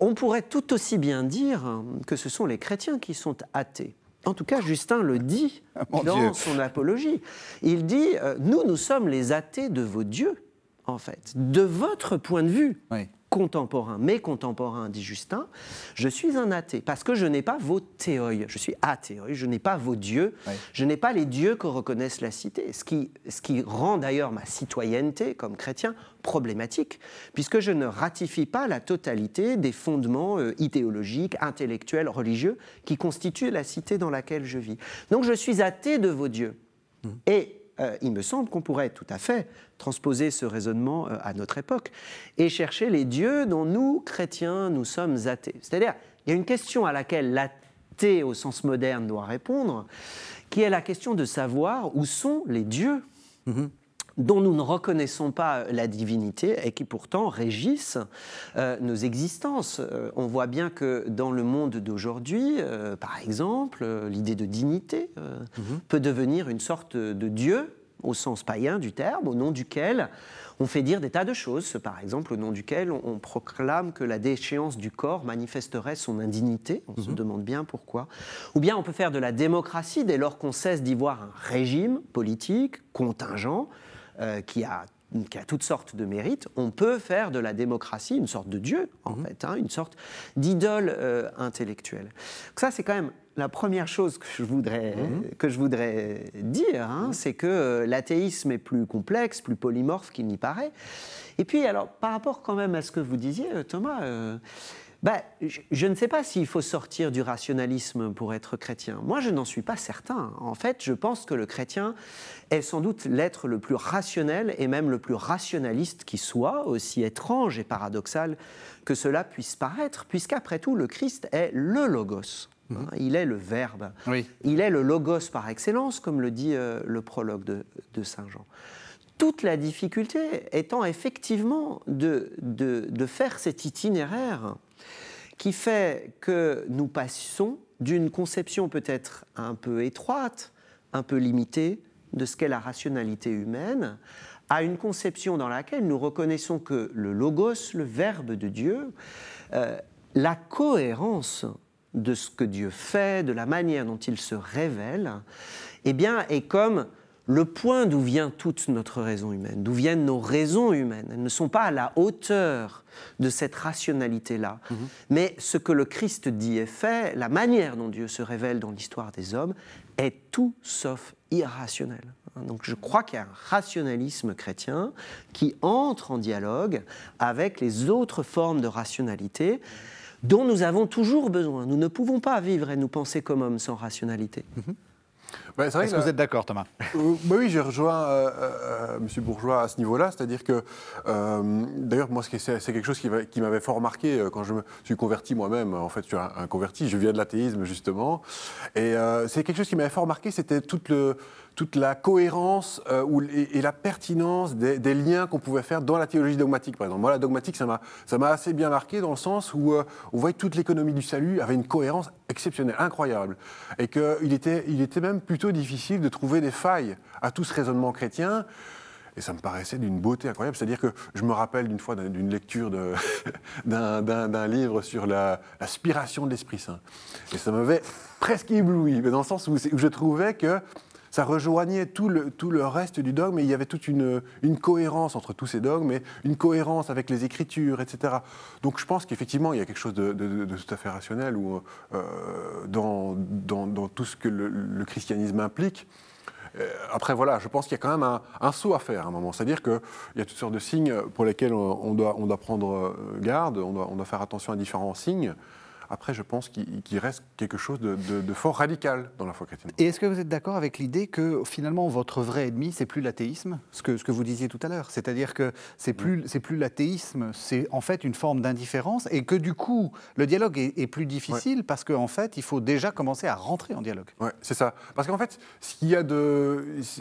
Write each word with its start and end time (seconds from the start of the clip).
on 0.01 0.13
pourrait 0.15 0.43
tout 0.43 0.75
aussi 0.75 0.99
bien 0.99 1.23
dire 1.23 1.63
que 2.07 2.15
ce 2.17 2.29
sont 2.29 2.45
les 2.45 2.59
chrétiens 2.59 2.99
qui 2.99 3.15
sont 3.15 3.37
athées. 3.55 3.95
En 4.27 4.35
tout 4.35 4.45
cas, 4.45 4.61
Justin 4.61 4.99
le 5.03 5.19
dit 5.19 5.63
Mon 5.91 6.03
dans 6.03 6.19
Dieu. 6.19 6.31
son 6.35 6.59
apologie. 6.59 7.23
Il 7.63 7.87
dit 7.87 8.09
Nous, 8.41 8.65
nous 8.67 8.77
sommes 8.77 9.09
les 9.09 9.33
athées 9.33 9.71
de 9.71 9.81
vos 9.81 10.05
dieux, 10.05 10.35
en 10.89 10.99
fait. 10.99 11.33
De 11.37 11.63
votre 11.63 12.17
point 12.17 12.43
de 12.43 12.49
vue 12.49 12.83
contemporain, 13.31 13.99
mes 13.99 14.21
contemporains, 14.21 14.89
dit 14.89 15.03
Justin, 15.03 15.49
je 15.95 16.09
suis 16.09 16.37
un 16.39 16.51
athée 16.51 16.81
parce 16.81 17.05
que 17.05 17.15
je 17.15 17.27
n'ai 17.27 17.43
pas 17.43 17.59
vos 17.59 17.79
théoïs. 17.79 18.47
Je 18.49 18.59
suis 18.59 18.75
athéoi, 18.81 19.27
je 19.33 19.47
n'ai 19.47 19.59
pas 19.59 19.77
vos 19.77 19.97
dieux, 19.97 20.35
je 20.73 20.85
n'ai 20.87 20.97
pas 20.97 21.13
les 21.13 21.27
dieux 21.27 21.55
que 21.55 21.67
reconnaissent 21.67 22.23
la 22.23 22.31
cité. 22.31 22.73
Ce 22.73 22.85
qui, 22.85 23.11
ce 23.29 23.43
qui 23.43 23.61
rend 23.61 23.99
d'ailleurs 23.99 24.33
ma 24.33 24.47
citoyenneté 24.47 25.35
comme 25.35 25.57
chrétien 25.57 25.95
problématique, 26.23 27.01
puisque 27.35 27.61
je 27.61 27.73
ne 27.73 27.87
ratifie 27.87 28.47
pas 28.47 28.67
la 28.67 28.81
totalité 28.81 29.57
des 29.57 29.73
fondements 29.73 30.39
euh, 30.39 30.55
idéologiques, 30.59 31.37
intellectuels, 31.41 32.09
religieux 32.09 32.59
qui 32.85 32.97
constituent 32.97 33.51
la 33.51 33.63
cité 33.63 33.99
dans 33.99 34.11
laquelle 34.11 34.45
je 34.45 34.59
vis. 34.59 34.79
Donc 35.11 35.25
je 35.25 35.35
suis 35.35 35.63
athée 35.63 35.99
de 35.99 36.09
vos 36.09 36.29
dieux. 36.29 36.59
Et 37.27 37.58
euh, 37.81 37.97
il 38.03 38.13
me 38.13 38.23
semble 38.23 38.49
qu'on 38.51 38.61
pourrait 38.61 38.91
tout 38.91 39.07
à 39.09 39.19
fait 39.19 39.49
transposer 39.79 40.31
ce 40.31 40.47
raisonnement 40.47 41.09
euh, 41.09 41.17
à 41.23 41.35
notre 41.35 41.59
époque 41.59 41.91
et 42.37 42.49
chercher 42.49 42.91
les 42.91 43.05
dieux 43.05 43.47
dont 43.47 43.65
nous, 43.65 44.01
chrétiens, 44.01 44.71
nous 44.71 44.85
sommes 44.85 45.17
athées. 45.27 45.57
C'est-à-dire, 45.63 45.95
il 46.27 46.31
y 46.31 46.33
a 46.33 46.37
une 46.37 46.45
question 46.45 46.87
à 46.87 46.93
laquelle 46.93 47.33
l'athée 47.33 48.23
au 48.23 48.35
sens 48.35 48.65
moderne 48.65 49.07
doit 49.07 49.25
répondre, 49.25 49.87
qui 50.51 50.63
est 50.63 50.71
la 50.71 50.83
question 50.83 51.15
de 51.15 51.25
savoir 51.25 51.97
où 51.97 52.05
sont 52.05 52.43
les 52.47 52.65
dieux 52.65 53.03
dont 54.19 54.41
nous 54.41 54.55
ne 54.55 54.61
reconnaissons 54.61 55.31
pas 55.31 55.65
la 55.71 55.87
divinité 55.87 56.57
et 56.65 56.73
qui 56.73 56.85
pourtant 56.85 57.29
régissent 57.29 57.99
euh, 58.57 58.77
nos 58.81 58.97
existences. 58.97 59.81
Euh, 59.81 60.11
on 60.17 60.27
voit 60.27 60.49
bien 60.49 60.71
que 60.71 61.05
dans 61.09 61.31
le 61.31 61.45
monde 61.45 61.77
d'aujourd'hui, 61.77 62.57
euh, 62.59 62.97
par 62.97 63.19
exemple, 63.21 63.81
euh, 63.83 64.09
l'idée 64.09 64.35
de 64.35 64.45
dignité 64.45 65.11
euh, 65.19 65.39
peut 65.89 66.01
devenir 66.01 66.49
une 66.49 66.61
sorte 66.61 66.97
de 66.97 67.29
dieu 67.29 67.73
au 68.03 68.15
sens 68.15 68.43
païen 68.43 68.79
du 68.79 68.93
terme, 68.93 69.27
au 69.27 69.35
nom 69.35 69.51
duquel 69.51 70.09
on 70.61 70.67
fait 70.67 70.83
dire 70.83 71.01
des 71.01 71.11
tas 71.11 71.25
de 71.25 71.33
choses, 71.33 71.79
par 71.83 72.01
exemple 72.01 72.33
au 72.33 72.37
nom 72.37 72.53
duquel 72.53 72.93
on, 72.93 73.01
on 73.05 73.19
proclame 73.19 73.93
que 73.93 74.05
la 74.05 74.19
déchéance 74.19 74.77
du 74.77 74.91
corps 74.91 75.25
manifesterait 75.25 75.97
son 75.97 76.19
indignité, 76.21 76.83
on 76.89 77.01
se 77.01 77.11
demande 77.11 77.43
bien 77.43 77.65
pourquoi, 77.65 78.09
ou 78.55 78.61
bien 78.61 78.77
on 78.77 78.83
peut 78.83 78.93
faire 78.93 79.11
de 79.11 79.19
la 79.19 79.33
démocratie 79.33 80.05
dès 80.05 80.17
lors 80.17 80.39
qu'on 80.39 80.53
cesse 80.53 80.83
d'y 80.83 80.95
voir 80.95 81.23
un 81.23 81.31
régime 81.35 82.01
politique, 82.13 82.77
contingent, 82.93 83.69
euh, 84.21 84.41
qui 84.41 84.65
a 84.65 84.85
qui 85.31 85.39
a 85.39 85.45
toutes 85.45 85.63
sortes 85.63 85.97
de 85.97 86.05
mérites, 86.05 86.49
on 86.57 86.71
peut 86.71 86.99
faire 86.99 87.31
de 87.31 87.39
la 87.39 87.53
démocratie 87.53 88.17
une 88.17 88.27
sorte 88.27 88.49
de 88.49 88.59
dieu, 88.59 88.91
en 89.05 89.17
fait, 89.17 89.45
hein, 89.45 89.55
une 89.55 89.71
sorte 89.71 89.97
d'idole 90.37 90.95
euh, 90.97 91.31
intellectuelle. 91.39 92.05
Donc 92.49 92.61
ça, 92.61 92.71
c'est 92.71 92.83
quand 92.83 92.95
même 92.95 93.11
la 93.37 93.49
première 93.49 93.89
chose 93.89 94.19
que 94.19 94.27
je 94.37 94.43
voudrais, 94.43 94.97
que 95.39 95.49
je 95.49 95.59
voudrais 95.59 96.25
dire, 96.35 96.83
hein, 96.83 97.11
c'est 97.13 97.35
que 97.35 97.47
euh, 97.47 97.87
l'athéisme 97.87 98.51
est 98.53 98.59
plus 98.59 98.85
complexe, 98.85 99.41
plus 99.41 99.57
polymorphe 99.57 100.11
qu'il 100.11 100.27
n'y 100.27 100.37
paraît. 100.37 100.73
Et 101.39 101.45
puis, 101.45 101.65
alors, 101.65 101.89
par 101.89 102.11
rapport 102.11 102.43
quand 102.43 102.55
même 102.55 102.75
à 102.75 102.83
ce 102.83 102.91
que 102.91 103.01
vous 103.01 103.17
disiez, 103.17 103.49
Thomas, 103.67 104.03
euh, 104.03 104.39
bah, 105.03 105.23
je, 105.41 105.61
je 105.71 105.87
ne 105.87 105.95
sais 105.95 106.09
pas 106.09 106.25
s'il 106.25 106.47
faut 106.47 106.61
sortir 106.61 107.13
du 107.13 107.23
rationalisme 107.23 108.13
pour 108.13 108.35
être 108.35 108.57
chrétien. 108.57 109.01
Moi, 109.05 109.21
je 109.21 109.31
n'en 109.31 109.45
suis 109.45 109.63
pas 109.63 109.77
certain. 109.77 110.33
En 110.41 110.55
fait, 110.55 110.79
je 110.83 110.93
pense 110.93 111.25
que 111.25 111.35
le 111.35 111.47
chrétien 111.47 111.95
est 112.51 112.63
sans 112.63 112.81
doute 112.81 113.05
l'être 113.05 113.47
le 113.47 113.61
plus 113.61 113.77
rationnel 113.77 114.55
et 114.59 114.67
même 114.67 114.91
le 114.91 114.99
plus 114.99 115.15
rationaliste 115.15 116.03
qui 116.05 116.19
soit, 116.19 116.67
aussi 116.67 117.05
étrange 117.05 117.59
et 117.61 117.65
paradoxal 117.65 118.37
que 118.85 118.95
cela 118.95 119.23
puisse 119.23 119.55
paraître, 119.55 120.05
puisqu'après 120.07 120.59
tout, 120.59 120.75
le 120.75 120.87
Christ 120.89 121.29
est 121.33 121.51
le 121.55 121.87
logos. 121.87 122.49
Hein, 122.71 122.87
Il 122.99 123.15
est 123.17 123.25
le 123.25 123.37
Verbe. 123.37 123.93
Il 124.45 124.61
est 124.61 124.71
le 124.71 124.83
logos 124.83 125.31
par 125.33 125.49
excellence, 125.49 126.01
comme 126.01 126.21
le 126.21 126.31
dit 126.33 126.55
euh, 126.55 126.81
le 126.87 127.03
prologue 127.03 127.45
de, 127.45 127.65
de 127.95 128.03
Saint 128.03 128.29
Jean. 128.29 128.45
Toute 129.17 129.43
la 129.43 129.57
difficulté 129.57 130.21
étant 130.53 130.85
effectivement 130.85 131.83
de, 131.87 132.33
de- 132.43 132.87
de 132.91 133.07
faire 133.07 133.39
cet 133.39 133.65
itinéraire 133.65 134.57
qui 135.39 135.53
fait 135.53 136.13
que 136.21 136.67
nous 136.69 136.89
passons 136.89 137.59
d'une 137.81 138.11
conception 138.11 138.69
peut-être 138.69 139.25
un 139.37 139.55
peu 139.55 139.85
étroite, 139.85 140.53
un 140.93 141.03
peu 141.03 141.17
limitée 141.17 141.81
de 142.13 142.25
ce 142.25 142.37
qu'est 142.37 142.49
la 142.49 142.59
rationalité 142.59 143.31
humaine, 143.31 143.99
à 144.51 144.63
une 144.63 144.77
conception 144.77 145.37
dans 145.37 145.49
laquelle 145.49 145.87
nous 145.87 145.99
reconnaissons 145.99 146.59
que 146.59 146.91
le 146.95 147.13
logos, 147.13 147.75
le 147.75 147.85
verbe 147.85 148.33
de 148.33 148.49
Dieu, 148.49 148.93
euh, 149.53 149.79
la 150.15 150.35
cohérence 150.35 151.47
de 151.95 152.15
ce 152.15 152.31
que 152.31 152.45
Dieu 152.45 152.71
fait, 152.71 153.25
de 153.25 153.33
la 153.33 153.47
manière 153.47 153.85
dont 153.85 153.97
il 153.97 154.19
se 154.19 154.35
révèle, 154.35 155.13
eh 155.85 155.93
bien, 155.93 156.27
est 156.29 156.43
comme 156.43 156.87
le 157.27 157.45
point 157.45 157.87
d'où 157.87 158.01
vient 158.01 158.31
toute 158.31 158.69
notre 158.69 159.03
raison 159.03 159.33
humaine, 159.33 159.63
d'où 159.63 159.75
viennent 159.75 160.07
nos 160.07 160.19
raisons 160.19 160.73
humaines. 160.73 161.09
Elles 161.13 161.23
ne 161.23 161.29
sont 161.29 161.51
pas 161.51 161.63
à 161.63 161.71
la 161.71 161.93
hauteur 161.97 162.85
de 163.21 163.31
cette 163.31 163.55
rationalité-là. 163.55 164.61
Mhm. 164.71 164.77
Mais 165.11 165.35
ce 165.39 165.59
que 165.59 165.73
le 165.73 165.85
Christ 165.85 166.29
dit 166.29 166.59
et 166.59 166.67
fait, 166.67 167.15
la 167.17 167.29
manière 167.29 167.77
dont 167.77 167.89
Dieu 167.89 168.09
se 168.09 168.23
révèle 168.23 168.61
dans 168.61 168.71
l'histoire 168.71 169.13
des 169.13 169.35
hommes, 169.35 169.55
est 169.97 170.15
tout 170.31 170.55
sauf 170.63 171.15
irrationnel. 171.31 172.15
Donc 172.47 172.61
je 172.63 172.75
crois 172.75 173.03
qu'il 173.03 173.17
y 173.17 173.21
a 173.21 173.25
un 173.25 173.49
rationalisme 173.49 174.35
chrétien 174.35 174.93
qui 175.33 175.57
entre 175.61 176.13
en 176.13 176.19
dialogue 176.19 176.83
avec 177.19 177.61
les 177.61 177.91
autres 177.91 178.23
formes 178.23 178.61
de 178.61 178.69
rationalité 178.69 179.61
dont 180.23 180.45
nous 180.45 180.63
avons 180.63 180.87
toujours 180.87 181.31
besoin. 181.31 181.67
Nous 181.67 181.77
ne 181.77 181.89
pouvons 181.89 182.21
pas 182.21 182.41
vivre 182.41 182.71
et 182.71 182.77
nous 182.77 182.89
penser 182.89 183.23
comme 183.23 183.43
hommes 183.43 183.59
sans 183.59 183.75
rationalité. 183.75 184.45
Est-ce 185.59 185.95
que 185.95 186.01
vous 186.01 186.09
êtes 186.09 186.17
d'accord, 186.17 186.45
Thomas? 186.45 186.65
Euh, 186.95 187.15
bah 187.25 187.37
Oui, 187.39 187.49
j'ai 187.51 187.61
rejoint 187.61 188.05
euh, 188.05 188.31
euh, 188.41 188.97
M. 188.99 189.25
Bourgeois 189.25 189.63
à 189.63 189.69
ce 189.69 189.79
niveau-là. 189.79 190.11
C'est-à-dire 190.11 190.45
que, 190.45 190.63
d'ailleurs, 191.79 192.11
moi, 192.11 192.23
c'est 192.23 192.61
quelque 192.73 192.85
chose 192.85 192.99
qui, 192.99 193.09
va- 193.09 193.25
qui 193.25 193.41
m'avait 193.41 193.61
fort 193.61 193.81
marqué 193.81 194.25
quand 194.33 194.45
je 194.45 194.55
me 194.55 194.63
suis 194.85 194.97
converti 194.97 195.35
moi-même. 195.35 195.75
En 195.75 195.89
fait, 195.89 196.03
je 196.03 196.09
suis 196.09 196.17
un, 196.17 196.31
un 196.37 196.47
converti, 196.47 196.89
je 196.89 196.97
viens 196.97 197.13
de 197.13 197.19
l'athéisme, 197.19 197.65
justement. 197.65 198.23
Et 198.75 198.95
c'est 199.27 199.45
quelque 199.45 199.57
chose 199.57 199.69
qui 199.69 199.77
m'avait 199.77 199.89
fort 199.89 200.07
marqué, 200.07 200.31
c'était 200.31 200.61
toute, 200.61 200.89
le, 200.89 201.17
toute 201.59 201.75
la 201.75 201.97
cohérence 201.97 202.81
euh, 202.89 203.05
et, 203.53 203.61
la 203.61 203.73
pertinence 203.73 204.55
des, 204.55 204.79
des 204.79 204.95
liens 204.95 205.27
qu'on 205.27 205.41
pouvait 205.41 205.63
faire 205.63 205.83
dans 205.83 205.99
la 205.99 206.07
théologie 206.07 206.37
dogmatique, 206.37 206.77
par 206.77 206.87
exemple. 206.87 207.01
Moi, 207.01 207.11
la 207.11 207.19
dogmatique, 207.19 207.57
ça 207.57 207.67
m'a 207.67 208.29
assez 208.29 208.53
bien 208.53 208.71
marqué 208.71 209.01
dans 209.01 209.11
le 209.11 209.17
sens 209.17 209.53
où 209.55 209.73
euh, 209.73 209.83
on 210.13 210.19
voyait 210.19 210.35
que 210.35 210.39
toute 210.39 210.55
l'économie 210.55 210.93
du 210.93 211.03
salut 211.03 211.41
avait 211.41 211.55
une 211.55 211.67
cohérence 211.67 212.11
exceptionnelle, 212.29 212.77
incroyable. 212.79 213.37
Et 213.79 213.89
qu'il 213.89 214.33
était, 214.33 214.65
il 214.69 214.81
était 214.81 215.01
même 215.01 215.21
plutôt 215.21 215.48
difficile 215.53 216.01
de 216.01 216.09
trouver 216.09 216.41
des 216.41 216.51
failles 216.51 216.97
à 217.23 217.31
tout 217.31 217.45
ce 217.45 217.53
raisonnement 217.55 217.93
chrétien. 217.93 218.45
Et 219.17 219.21
ça 219.21 219.33
me 219.33 219.39
paraissait 219.41 219.79
d'une 219.79 219.99
beauté 219.99 220.29
incroyable. 220.29 220.57
C'est-à-dire 220.57 220.79
que 220.79 220.93
je 221.15 221.25
me 221.25 221.33
rappelle 221.33 221.67
d'une 221.67 221.81
fois 221.81 221.97
d'un- 221.97 222.09
d'une 222.09 222.31
lecture 222.31 222.71
d'un 223.65 224.47
livre 224.47 224.83
sur 224.83 225.07
la- 225.07 225.41
l'aspiration 225.61 226.25
de 226.27 226.31
l'Esprit 226.31 226.59
Saint. 226.59 226.79
Et 227.33 227.39
ça 227.39 227.51
m'avait 227.51 227.83
presque 228.21 228.51
ébloui, 228.51 229.01
mais 229.03 229.11
dans 229.11 229.19
le 229.19 229.25
sens 229.25 229.49
où, 229.49 229.55
où 229.55 229.79
je 229.79 229.89
trouvais 229.89 230.35
que 230.35 230.61
ça 231.11 231.25
rejoignait 231.25 231.87
tout 231.87 232.09
le, 232.09 232.31
tout 232.31 232.51
le 232.51 232.67
reste 232.67 233.01
du 233.01 233.13
dogme, 233.13 233.39
et 233.39 233.43
il 233.43 233.49
y 233.49 233.55
avait 233.55 233.67
toute 233.67 233.89
une, 233.89 234.23
cohérence 234.61 235.17
entre 235.17 235.33
tous 235.33 235.47
ces 235.47 235.61
dogmes, 235.61 235.93
et 235.93 236.03
une 236.25 236.37
cohérence 236.37 236.91
avec 236.91 237.11
les 237.11 237.25
Écritures, 237.25 237.81
etc. 237.81 238.19
Donc 238.63 238.79
je 238.79 238.87
pense 238.87 239.07
qu'effectivement, 239.07 239.53
il 239.53 239.59
y 239.59 239.63
a 239.63 239.67
quelque 239.67 239.79
chose 239.79 239.95
de, 239.95 240.13
tout 240.45 240.75
à 240.75 240.77
fait 240.77 240.89
rationnel 240.89 241.37
où, 241.37 241.63
euh, 241.95 242.03
dans, 242.67 243.15
dans- 243.17 243.89
tout 243.89 244.05
ce 244.05 244.17
que 244.17 244.29
le, 244.29 244.85
christianisme 244.85 245.41
implique. 245.41 245.87
Euh, 246.59 246.69
Après, 246.93 247.15
voilà, 247.15 247.39
je 247.39 247.49
pense 247.49 247.67
qu'il 247.67 247.73
y 247.73 247.75
a 247.75 247.79
quand 247.79 247.91
même 247.91 248.03
un, 248.03 248.23
un 248.41 248.53
saut 248.53 248.75
à 248.75 248.79
faire 248.79 249.05
à 249.05 249.09
un 249.09 249.11
moment. 249.11 249.33
C'est-à-dire 249.33 249.63
qu'il 249.63 249.81
y 250.17 250.21
a 250.21 250.25
toutes 250.25 250.37
sortes 250.37 250.53
de 250.53 250.59
signes 250.59 250.95
pour 251.15 251.25
lesquels 251.25 251.53
on, 251.53 251.81
on 251.83 251.95
doit, 251.95 252.17
on 252.19 252.27
doit 252.27 252.39
prendre 252.39 252.71
euh, 252.71 253.19
garde, 253.21 253.59
on 253.59 253.73
doit, 253.73 253.89
on 253.91 253.97
doit 253.97 254.05
faire 254.07 254.23
attention 254.23 254.53
à 254.53 254.57
différents 254.57 254.95
signes. 254.95 255.35
Après, 255.91 256.13
je 256.15 256.23
pense 256.23 256.49
qu'il 256.49 256.99
reste 256.99 257.23
quelque 257.37 257.57
chose 257.57 257.81
de, 257.81 257.95
de- 257.97 258.21
de 258.21 258.33
fort 258.35 258.57
radical 258.57 259.11
dans 259.19 259.27
la 259.27 259.33
foi 259.33 259.47
chrétienne. 259.47 259.73
Et 259.79 259.87
est-ce 259.87 259.99
que 260.01 260.07
vous 260.07 260.21
êtes 260.21 260.29
d'accord 260.29 260.57
avec 260.57 260.79
l'idée 260.79 261.07
que 261.07 261.43
finalement 261.45 261.89
votre 261.89 262.23
vrai 262.23 262.49
ennemi, 262.49 262.73
c'est 262.73 262.87
plus 262.87 263.01
l'athéisme, 263.01 263.59
ce 263.73 263.83
que, 263.83 263.97
ce 263.97 264.05
que 264.05 264.13
vous 264.13 264.25
disiez 264.25 264.49
tout 264.49 264.59
à 264.63 264.69
l'heure? 264.69 264.91
C'est-à-dire 264.91 265.35
que 265.35 265.53
c'est 265.77 265.93
plus, 265.95 266.23
plus 266.43 266.57
l'athéisme, 266.57 267.31
c'est 267.33 267.67
en 267.71 267.81
fait 267.81 268.05
une 268.05 268.15
forme 268.15 268.41
d'indifférence 268.41 269.09
et 269.11 269.25
que 269.25 269.35
du 269.35 269.55
coup, 269.55 269.93
le 270.17 270.27
dialogue 270.27 270.59
est, 270.59 270.79
est 270.79 270.87
plus 270.87 271.07
difficile 271.07 271.65
parce 271.65 271.85
qu'en 271.85 272.07
fait, 272.07 272.37
il 272.37 272.43
faut 272.43 272.61
déjà 272.61 272.91
commencer 272.91 273.27
à 273.27 273.35
rentrer 273.35 273.75
en 273.75 273.83
dialogue. 273.83 274.09
Ouais, 274.21 274.33
c'est 274.43 274.55
ça. 274.55 274.75
Parce 274.95 275.09
qu'en 275.09 275.19
fait, 275.19 275.39
ce 275.61 275.75
qu'il 275.77 275.89
y 275.89 275.97
a 275.97 276.03
de, 276.03 276.65
ce 276.83 277.01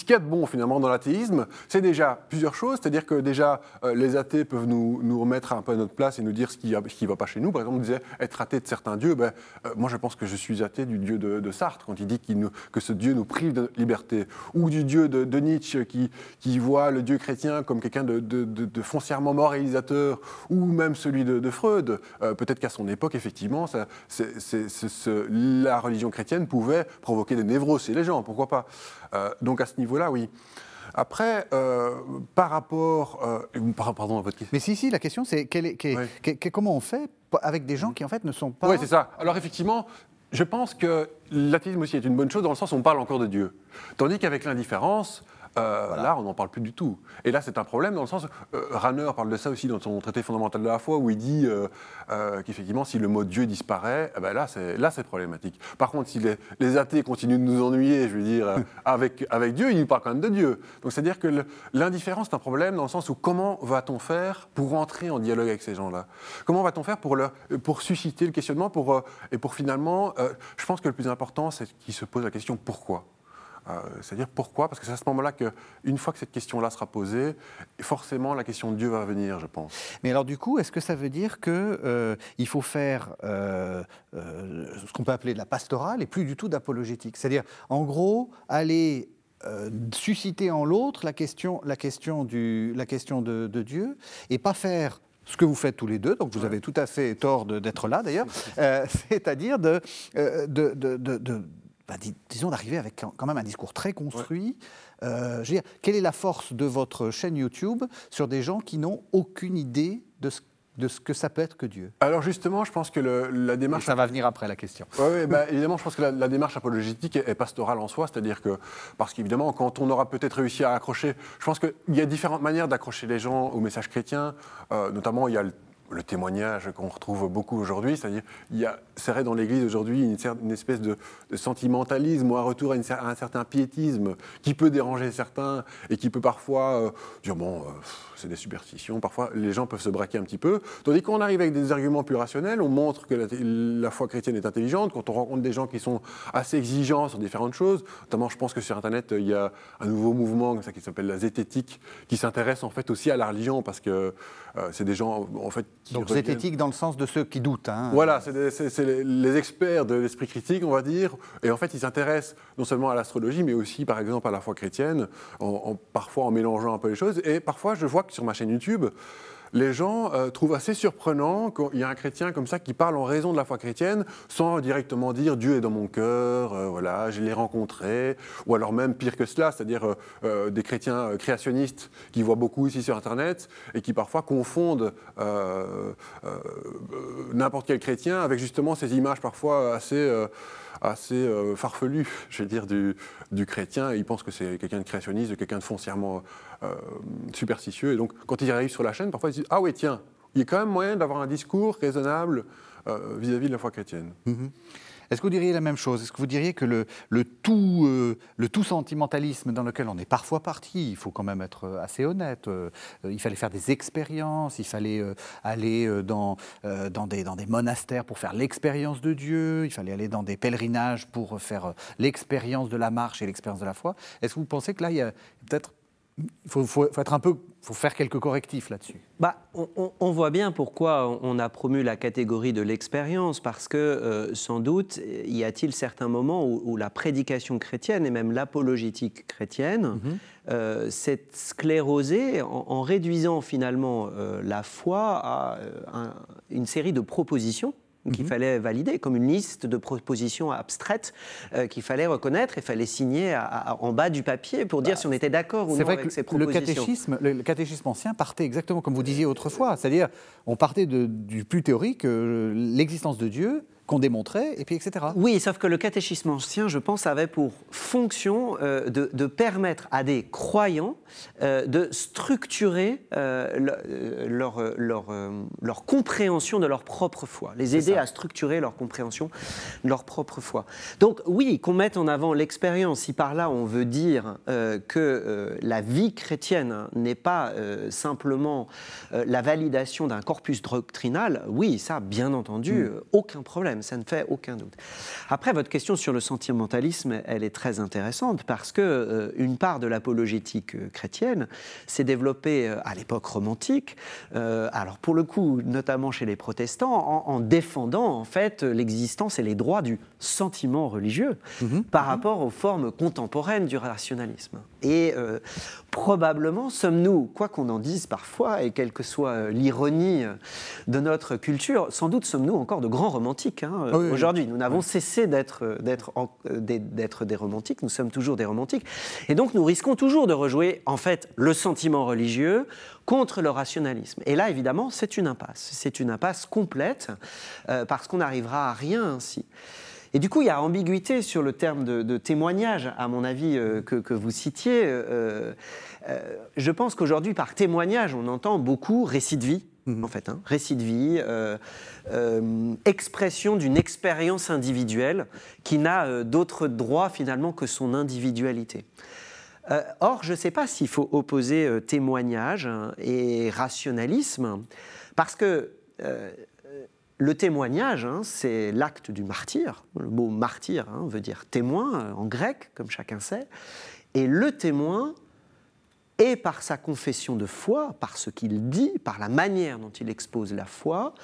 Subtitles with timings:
[0.00, 2.78] qu'il y a de bon finalement dans l'athéisme, c'est déjà plusieurs choses.
[2.80, 6.18] C'est-à-dire que déjà, euh, les athées peuvent nous, nous remettre un peu à notre place
[6.18, 7.52] et nous dire ce qui ne va pas chez nous.
[7.52, 9.14] Par exemple, on disait être athée de certains dieux.
[9.14, 9.32] Ben,
[9.66, 12.20] euh, moi, je pense que je suis athée du dieu de, Sartre quand il dit
[12.72, 14.26] que ce dieu nous prive de liberté.
[14.54, 20.20] Ou du dieu de, Nietzsche qui, voit le dieu chrétien comme quelqu'un de, foncièrement moralisateur.
[20.50, 22.00] Ou même celui de, Freud.
[22.22, 23.66] Euh, Peut-être qu'à son époque, effectivement,
[25.30, 28.66] la religion chrétienne pouvait provoquer des névroses chez les gens, pourquoi pas.
[29.14, 30.28] Euh, donc à ce niveau-là, oui.
[30.94, 31.90] Après, euh,
[32.34, 33.20] par rapport,
[33.56, 34.50] euh, par- pardon à votre question.
[34.52, 37.10] Mais si, si, la question c'est quel est- quel- quel- quel- comment on fait
[37.42, 38.68] avec des gens qui en fait ne sont pas.
[38.68, 39.10] Oui, c'est ça.
[39.18, 39.86] Alors effectivement,
[40.30, 43.00] je pense que l'athéisme aussi est une bonne chose dans le sens où on parle
[43.00, 43.56] encore de Dieu.
[43.96, 45.24] Tandis qu'avec l'indifférence,
[45.58, 46.98] euh, là, on n'en parle plus du tout.
[47.24, 48.26] Et là, c'est un problème dans le sens.
[48.54, 51.16] Euh, Ranner parle de ça aussi dans son traité fondamental de la foi, où il
[51.16, 51.68] dit euh,
[52.10, 55.60] euh, qu'effectivement, si le mot Dieu disparaît, eh ben là, c'est là, c'est problématique.
[55.78, 59.54] Par contre, si les, les athées continuent de nous ennuyer, je veux dire, avec, avec
[59.54, 60.60] Dieu, ils parlent quand même de Dieu.
[60.82, 64.74] Donc, c'est-à-dire que l'indifférence, c'est un problème dans le sens où comment va-t-on faire pour
[64.74, 66.06] entrer en dialogue avec ces gens-là?
[66.44, 70.14] Comment va-t-on faire pour, leur, pour susciter le questionnement pour, et pour finalement,
[70.56, 73.04] je pense que le plus important, c'est qu'ils se posent la question pourquoi?
[74.00, 74.68] C'est-à-dire pourquoi?
[74.68, 77.34] Parce que c'est à ce moment-là qu'une fois que cette question-là sera posée,
[77.80, 79.72] forcément la question de Dieu va venir, je pense.
[80.02, 83.82] Mais alors du coup, est-ce que ça veut dire qu'il faut faire euh,
[84.14, 87.16] euh, ce qu'on peut appeler de la pastorale et plus du tout d'apologétique?
[87.16, 89.08] C'est-à-dire, en gros, aller
[89.46, 93.96] euh, susciter en l'autre la question, la question, du, la question de, de Dieu
[94.30, 96.86] et pas faire ce que vous faites tous les deux, donc vous avez tout à
[96.86, 98.26] fait tort d'être là d'ailleurs,
[98.58, 99.80] euh, c'est-à-dire de,
[100.16, 101.42] euh, de, de-
[101.88, 104.56] bah, dis- disons d'arriver avec quand même un discours très construit.
[105.02, 108.60] Euh, je veux dire, quelle est la force de votre chaîne YouTube sur des gens
[108.60, 110.40] qui n'ont aucune idée de ce,
[110.78, 111.92] de ce que ça peut être que Dieu?
[112.00, 113.84] Alors justement, je pense que le- la démarche...
[113.84, 114.86] Ça va venir après la question.
[114.98, 115.04] Oui,
[115.50, 118.58] évidemment, je pense que la, la démarche apologétique est, est pastorale en soi, c'est-à-dire que,
[118.96, 122.42] parce qu'évidemment, quand on aura peut-être réussi à accrocher, je pense qu'il y a différentes
[122.42, 124.34] manières d'accrocher les gens au message chrétien,
[124.72, 125.52] euh, notamment il y a le,
[125.94, 130.50] le témoignage qu'on retrouve beaucoup aujourd'hui, c'est-à-dire il y a, c'est dans l'Église aujourd'hui une,
[130.50, 130.96] espèce de,
[131.34, 136.20] sentimentalisme ou un retour à, un certain piétisme qui peut déranger certains et qui peut
[136.20, 136.90] parfois euh,
[137.22, 137.70] dire bon, euh,
[138.16, 141.40] c'est des superstitions, parfois les gens peuvent se braquer un petit peu, tandis qu'on arrive
[141.40, 145.12] avec des arguments plus rationnels, on montre que la, foi chrétienne est intelligente, quand on
[145.12, 146.00] rencontre des gens qui sont
[146.32, 149.86] assez exigeants sur différentes choses, notamment je pense que sur Internet il y a un
[149.86, 153.80] nouveau mouvement qui s'appelle la zététique, qui s'intéresse en fait aussi à la religion parce
[153.80, 154.14] que
[154.56, 157.24] euh, c'est des gens en fait qui Donc reviennent- zététique dans le sens de ceux
[157.24, 157.68] qui doutent.
[157.68, 157.90] hein.
[157.92, 161.14] voilà, c'est les, les experts de l'esprit critique, on va dire.
[161.42, 164.40] Et en fait, ils s'intéressent non seulement à l'astrologie, mais aussi, par exemple, à la
[164.40, 165.08] foi chrétienne,
[165.40, 167.20] en, en- parfois en mélangeant un peu les choses.
[167.24, 168.86] Et parfois, je vois que sur ma chaîne YouTube,
[169.54, 172.96] les gens euh, trouvent assez surprenant qu'il y a un chrétien comme ça qui parle
[172.96, 176.66] en raison de la foi chrétienne sans directement dire Dieu est dans mon cœur, euh,
[176.66, 179.94] voilà, je l'ai rencontré, ou alors même pire que cela, c'est-à-dire
[180.24, 184.92] euh, des chrétiens créationnistes qui voient beaucoup ici sur Internet et qui parfois confondent
[187.32, 190.26] n'importe quel chrétien avec justement ces images parfois assez
[190.82, 192.96] assez euh, farfelu, je vais dire, du,
[193.46, 193.92] chrétien.
[193.94, 196.22] Il pense que c'est quelqu'un de créationniste, quelqu'un de foncièrement
[196.62, 196.74] euh,
[197.32, 197.92] superstitieux.
[197.92, 200.00] Et donc, quand il arrive sur la chaîne, parfois, ils disent Ah oui, tiens,
[200.34, 202.44] il y a quand même moyen d'avoir un discours raisonnable
[202.86, 204.12] euh, vis-à-vis de la foi chrétienne.
[204.26, 204.50] Mm-hmm.
[205.10, 206.02] Est-ce que vous diriez la même chose?
[206.02, 210.08] Est-ce que vous diriez que le, tout, euh, le tout sentimentalisme dans lequel on est
[210.08, 212.70] parfois parti, il faut quand même être euh, assez honnête, euh,
[213.04, 215.02] il fallait faire des expériences, il fallait
[215.42, 216.36] aller dans,
[217.06, 221.06] des, dans des monastères pour faire l'expérience de Dieu, il fallait aller dans des pèlerinages
[221.06, 223.94] pour faire l'expérience de la marche et l'expérience de la foi?
[224.22, 225.12] Est-ce que vous pensez que là, il y a
[225.46, 225.72] peut-être
[226.18, 229.00] il faut, être un peu, faut faire quelques correctifs là-dessus.
[229.18, 234.34] Bah, on, voit bien pourquoi on a promu la catégorie de l'expérience, parce que euh,
[234.34, 240.18] sans doute y a-t-il certains moments où, la prédication chrétienne et même l'apologétique chrétienne mhm.
[240.50, 245.58] euh, s'est sclérosée en, réduisant finalement euh, la foi à
[246.50, 247.74] une série de propositions
[248.12, 248.28] qu'il mhm.
[248.28, 251.14] fallait valider, comme une liste de propositions abstraites
[251.54, 253.38] euh, qu'il fallait reconnaître et fallait signer
[253.80, 256.22] en bas du papier pour dire bah, si on était d'accord ou non avec ces
[256.22, 256.60] propositions.
[256.60, 260.08] Le catéchisme, le, catéchisme ancien partait exactement comme vous disiez autrefois, c'est-à-dire
[260.46, 265.06] on partait du plus théorique, euh, l'existence de Dieu, qu'on démontrait, et puis etc.
[265.14, 270.02] Oui, sauf que le catéchisme ancien, je pense, avait pour fonction euh, de, permettre à
[270.04, 270.96] des croyants
[271.42, 275.06] euh, de structurer euh, leur, leur,
[275.60, 279.28] leur, compréhension de leur propre foi, les aider à structurer leur compréhension
[279.84, 280.64] de leur propre foi.
[281.00, 284.38] Donc oui, qu'on mette en avant l'expérience, si par là on veut dire
[284.88, 287.52] que la vie chrétienne n'est pas
[287.90, 288.66] simplement
[289.12, 293.00] la validation d'un corpus doctrinal, oui, ça, bien entendu, mm.
[293.12, 294.74] aucun problème ça ne fait aucun doute.
[295.28, 299.80] Après, votre question sur le sentimentalisme, elle est très intéressante parce que euh, une part
[299.80, 301.48] de l'apologétique euh, chrétienne
[301.86, 303.96] s'est développée euh, à l'époque romantique,
[304.34, 309.54] alors pour le coup, notamment chez les protestants, en, défendant en fait l'existence et les
[309.54, 311.84] droits du sentiment religieux mhm.
[311.84, 312.08] par mhm.
[312.08, 314.58] rapport aux formes contemporaines du rationalisme.
[314.82, 315.14] Et
[315.90, 320.24] probablement sommes-nous, quoi qu'on en dise parfois, et quelle que soit l'ironie
[320.86, 323.63] de notre culture, sans doute sommes-nous encore de grands romantiques.
[323.64, 324.46] Hein, ah aujourd'hui.
[324.46, 328.84] Nous n'avons cessé d'être des romantiques, nous sommes toujours des romantiques.
[329.28, 332.66] Et donc nous risquons toujours de rejouer en fait le sentiment religieux
[333.04, 334.22] contre le rationalisme.
[334.26, 335.68] Et là, évidemment, c'est une impasse.
[335.72, 337.08] C'est une impasse complète
[337.68, 339.44] euh, parce qu'on n'arrivera à rien ainsi.
[340.14, 343.58] Et du coup, il y a ambiguïté sur le terme de, témoignage, à mon avis,
[343.58, 344.82] euh, que, vous citiez.
[344.84, 345.54] Euh,
[346.56, 350.40] je pense qu'aujourd'hui, par témoignage, on entend beaucoup récit de vie, en fait, hein.
[350.44, 351.58] récit de vie, euh,
[352.10, 355.26] euh, expression d'une expérience individuelle
[355.62, 358.84] qui n'a euh, d'autre droit finalement que son individualité.
[360.00, 364.64] or, je ne sais pas s'il faut opposer témoignage hein, et rationalisme,
[365.16, 365.72] parce que
[367.16, 369.84] le témoignage, hein, c'est l'acte du martyr.
[369.98, 373.46] Le mot martyr veut dire témoin en grec, comme chacun sait.
[374.12, 375.14] Et le témoin,
[376.18, 380.08] et par sa confession de foi, par ce qu'il dit, par la manière dont il
[380.08, 381.14] expose la foi,